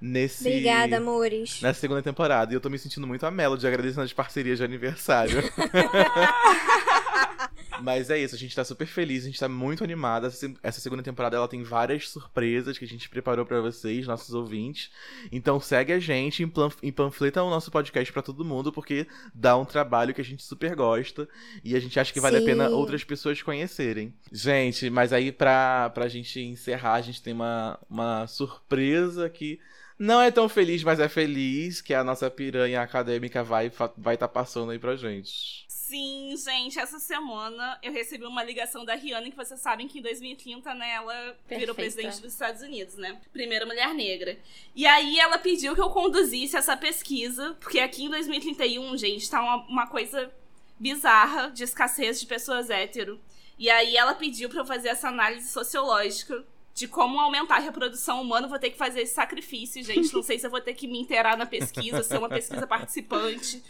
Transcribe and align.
nesse. 0.00 0.46
Obrigada, 0.46 0.98
amores. 0.98 1.60
Nessa 1.60 1.80
segunda 1.80 2.00
temporada. 2.00 2.52
E 2.52 2.54
eu 2.54 2.60
tô 2.60 2.70
me 2.70 2.78
sentindo 2.78 3.08
muito 3.08 3.26
a 3.26 3.30
Melody 3.32 3.66
agradecendo 3.66 4.02
as 4.02 4.12
parcerias 4.12 4.58
de 4.58 4.64
aniversário. 4.64 5.42
Mas 7.82 8.10
é 8.10 8.18
isso, 8.18 8.34
a 8.34 8.38
gente 8.38 8.54
tá 8.54 8.64
super 8.64 8.86
feliz, 8.86 9.22
a 9.24 9.26
gente 9.26 9.38
tá 9.38 9.48
muito 9.48 9.84
animada. 9.84 10.26
Essa 10.26 10.36
se- 10.36 10.56
Essa 10.62 10.80
segunda 10.80 11.02
temporada 11.02 11.36
ela 11.36 11.48
tem 11.48 11.62
várias 11.62 12.08
surpresas 12.08 12.76
que 12.78 12.84
a 12.84 12.88
gente 12.88 13.08
preparou 13.08 13.44
pra 13.46 13.60
vocês, 13.60 14.06
nossos 14.06 14.34
ouvintes. 14.34 14.90
Então 15.30 15.60
segue 15.60 15.92
a 15.92 15.98
gente, 15.98 16.42
emplan- 16.42 16.70
empanfleta 16.82 17.42
o 17.42 17.50
nosso 17.50 17.70
podcast 17.70 18.12
pra 18.12 18.22
todo 18.22 18.44
mundo, 18.44 18.72
porque 18.72 19.06
dá 19.34 19.56
um 19.56 19.64
trabalho 19.64 20.14
que 20.14 20.20
a 20.20 20.24
gente 20.24 20.42
super 20.42 20.74
gosta 20.74 21.28
e 21.64 21.74
a 21.76 21.80
gente 21.80 21.98
acha 21.98 22.12
que 22.12 22.20
vale 22.20 22.36
a 22.38 22.42
pena 22.42 22.68
Sim. 22.68 22.74
outras 22.74 23.04
pessoas 23.04 23.40
conhecerem. 23.42 24.12
Gente, 24.32 24.90
mas 24.90 25.12
aí 25.12 25.30
pra, 25.32 25.90
pra 25.90 26.08
gente 26.08 26.40
encerrar, 26.40 26.94
a 26.94 27.00
gente 27.02 27.22
tem 27.22 27.32
uma, 27.32 27.78
uma 27.88 28.26
surpresa 28.26 29.28
que 29.30 29.58
não 29.98 30.20
é 30.20 30.30
tão 30.30 30.48
feliz, 30.48 30.84
mas 30.84 31.00
é 31.00 31.08
feliz, 31.08 31.80
que 31.80 31.92
a 31.92 32.04
nossa 32.04 32.30
piranha 32.30 32.80
acadêmica 32.82 33.42
vai 33.42 33.66
estar 33.66 33.92
vai 33.96 34.16
tá 34.16 34.28
passando 34.28 34.70
aí 34.70 34.78
pra 34.78 34.94
gente. 34.96 35.64
Sim, 35.88 36.34
gente, 36.36 36.78
essa 36.78 36.98
semana 36.98 37.78
eu 37.82 37.90
recebi 37.90 38.26
uma 38.26 38.42
ligação 38.42 38.84
da 38.84 38.94
Rihanna, 38.94 39.30
que 39.30 39.36
vocês 39.36 39.58
sabem 39.58 39.88
que 39.88 40.00
em 40.00 40.02
2030, 40.02 40.74
né, 40.74 40.92
ela 40.92 41.14
virou 41.14 41.34
Perfeita. 41.48 41.74
presidente 41.74 42.20
dos 42.20 42.34
Estados 42.34 42.60
Unidos, 42.60 42.96
né? 42.96 43.18
Primeira 43.32 43.64
mulher 43.64 43.94
negra. 43.94 44.38
E 44.76 44.86
aí 44.86 45.18
ela 45.18 45.38
pediu 45.38 45.74
que 45.74 45.80
eu 45.80 45.88
conduzisse 45.88 46.58
essa 46.58 46.76
pesquisa, 46.76 47.56
porque 47.58 47.80
aqui 47.80 48.04
em 48.04 48.10
2031, 48.10 48.98
gente, 48.98 49.30
tá 49.30 49.40
uma, 49.40 49.56
uma 49.66 49.86
coisa 49.86 50.30
bizarra 50.78 51.50
de 51.50 51.64
escassez 51.64 52.20
de 52.20 52.26
pessoas 52.26 52.68
hétero. 52.68 53.18
E 53.58 53.70
aí 53.70 53.96
ela 53.96 54.14
pediu 54.14 54.50
pra 54.50 54.60
eu 54.60 54.66
fazer 54.66 54.88
essa 54.88 55.08
análise 55.08 55.48
sociológica 55.48 56.44
de 56.78 56.86
como 56.86 57.18
aumentar 57.18 57.56
a 57.56 57.60
reprodução 57.60 58.22
humana. 58.22 58.46
Vou 58.46 58.58
ter 58.58 58.70
que 58.70 58.78
fazer 58.78 59.00
esse 59.00 59.14
sacrifício, 59.14 59.82
gente. 59.82 60.14
Não 60.14 60.22
sei 60.22 60.38
se 60.38 60.46
eu 60.46 60.50
vou 60.50 60.60
ter 60.60 60.74
que 60.74 60.86
me 60.86 61.00
inteirar 61.00 61.36
na 61.36 61.44
pesquisa, 61.44 62.02
ser 62.04 62.18
uma 62.18 62.28
pesquisa 62.28 62.66
participante 62.66 63.62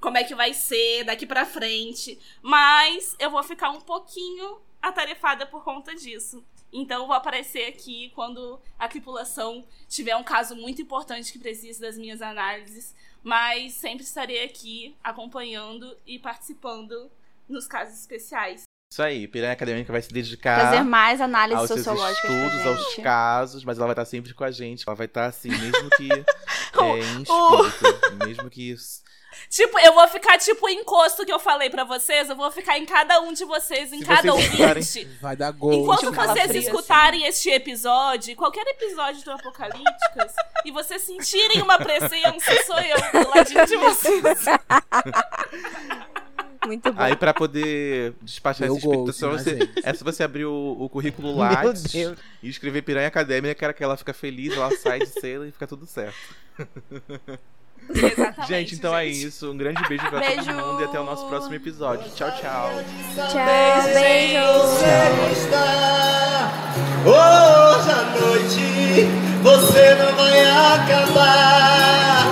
como 0.00 0.18
é 0.18 0.24
que 0.24 0.34
vai 0.34 0.52
ser 0.52 1.04
daqui 1.04 1.26
pra 1.26 1.46
frente. 1.46 2.18
Mas 2.42 3.14
eu 3.20 3.30
vou 3.30 3.42
ficar 3.42 3.70
um 3.70 3.80
pouquinho 3.80 4.58
atarefada 4.82 5.46
por 5.46 5.62
conta 5.62 5.94
disso. 5.94 6.44
Então 6.72 7.06
vou 7.06 7.14
aparecer 7.14 7.66
aqui 7.66 8.10
quando 8.14 8.60
a 8.76 8.88
tripulação 8.88 9.64
tiver 9.88 10.16
um 10.16 10.24
caso 10.24 10.56
muito 10.56 10.82
importante 10.82 11.32
que 11.32 11.38
precise 11.38 11.80
das 11.80 11.96
minhas 11.96 12.20
análises. 12.20 12.94
Mas 13.22 13.74
sempre 13.74 14.04
estarei 14.04 14.42
aqui 14.42 14.96
acompanhando 15.02 15.96
e 16.04 16.18
participando 16.18 17.10
nos 17.48 17.66
casos 17.66 17.98
especiais. 17.98 18.65
Isso 18.90 19.02
aí, 19.02 19.26
Piranha 19.26 19.52
Acadêmica 19.52 19.92
vai 19.92 20.00
se 20.00 20.10
dedicar 20.10 20.60
Fazer 20.70 20.82
mais 20.82 21.20
análises 21.20 21.58
aos 21.58 21.68
seus 21.68 21.84
sociológicas 21.84 22.30
estudos, 22.30 22.66
aos 22.66 22.94
casos, 22.96 23.64
mas 23.64 23.78
ela 23.78 23.86
vai 23.86 23.94
estar 23.94 24.04
sempre 24.04 24.32
com 24.32 24.44
a 24.44 24.50
gente. 24.50 24.84
Ela 24.86 24.96
vai 24.96 25.06
estar 25.06 25.26
assim, 25.26 25.48
mesmo 25.50 25.90
que 25.90 26.08
é, 26.12 26.98
em 26.98 27.22
espírito. 27.22 28.26
mesmo 28.26 28.48
que 28.50 28.74
Tipo, 29.50 29.78
eu 29.80 29.92
vou 29.92 30.08
ficar 30.08 30.38
tipo 30.38 30.64
o 30.64 30.68
encosto 30.70 31.26
que 31.26 31.32
eu 31.32 31.38
falei 31.38 31.68
pra 31.68 31.84
vocês, 31.84 32.30
eu 32.30 32.36
vou 32.36 32.50
ficar 32.50 32.78
em 32.78 32.86
cada 32.86 33.20
um 33.20 33.34
de 33.34 33.44
vocês, 33.44 33.92
em 33.92 33.98
Se 33.98 34.04
cada 34.06 34.32
vocês 34.32 34.44
escutarem- 34.46 34.82
ouvinte. 34.82 35.04
Vai 35.20 35.36
dar 35.36 35.50
gol. 35.50 35.74
Enquanto 35.74 36.00
Tipo 36.00 36.12
vocês 36.14 36.26
calafrio, 36.34 36.60
escutarem 36.60 37.26
este 37.26 37.50
episódio, 37.50 38.34
qualquer 38.34 38.66
episódio 38.68 39.22
do 39.24 39.32
Apocalípticas, 39.32 40.32
e 40.64 40.70
vocês 40.70 41.02
sentirem 41.02 41.60
uma 41.60 41.76
presença, 41.76 42.64
sou 42.66 42.78
eu 42.80 43.24
do 43.24 43.28
ladinho 43.30 43.66
de 43.66 43.76
vocês. 43.76 44.22
Muito 46.64 46.92
bom. 46.92 47.00
Aí, 47.00 47.16
pra 47.16 47.34
poder 47.34 48.14
despachar 48.22 48.68
Meu 48.68 48.76
é 48.76 48.80
gold, 48.80 49.12
só 49.12 49.32
né, 49.32 49.38
você, 49.38 49.58
é 49.82 49.94
só 49.94 50.04
você 50.04 50.22
abrir 50.22 50.44
o, 50.44 50.76
o 50.78 50.88
currículo 50.88 51.36
Lattes 51.36 51.94
e 51.94 52.48
escrever 52.48 52.82
Piranha 52.82 53.08
Acadêmica, 53.08 53.72
que 53.72 53.84
ela 53.84 53.96
fica 53.96 54.12
feliz, 54.12 54.52
ela 54.52 54.70
sai 54.76 55.00
de 55.00 55.06
cela 55.06 55.46
e 55.46 55.52
fica 55.52 55.66
tudo 55.66 55.86
certo. 55.86 56.16
Exatamente, 57.88 58.48
gente, 58.48 58.74
então 58.74 58.96
é 58.96 59.06
gente. 59.06 59.26
isso. 59.26 59.50
Um 59.50 59.56
grande 59.56 59.80
beijo 59.88 60.08
pra 60.08 60.18
Beijo. 60.18 60.44
todo 60.44 60.54
mundo 60.54 60.80
e 60.80 60.84
até 60.84 60.98
o 60.98 61.04
nosso 61.04 61.28
próximo 61.28 61.54
episódio. 61.54 62.10
Tchau, 62.14 62.30
tchau. 62.32 62.70
Tchau, 63.14 63.82
beijo. 63.94 64.38
está 65.32 66.52
hoje 67.04 67.90
à 67.90 68.04
noite 68.20 69.36
você 69.42 69.94
não 69.94 70.16
vai 70.16 70.40
acabar 70.74 72.25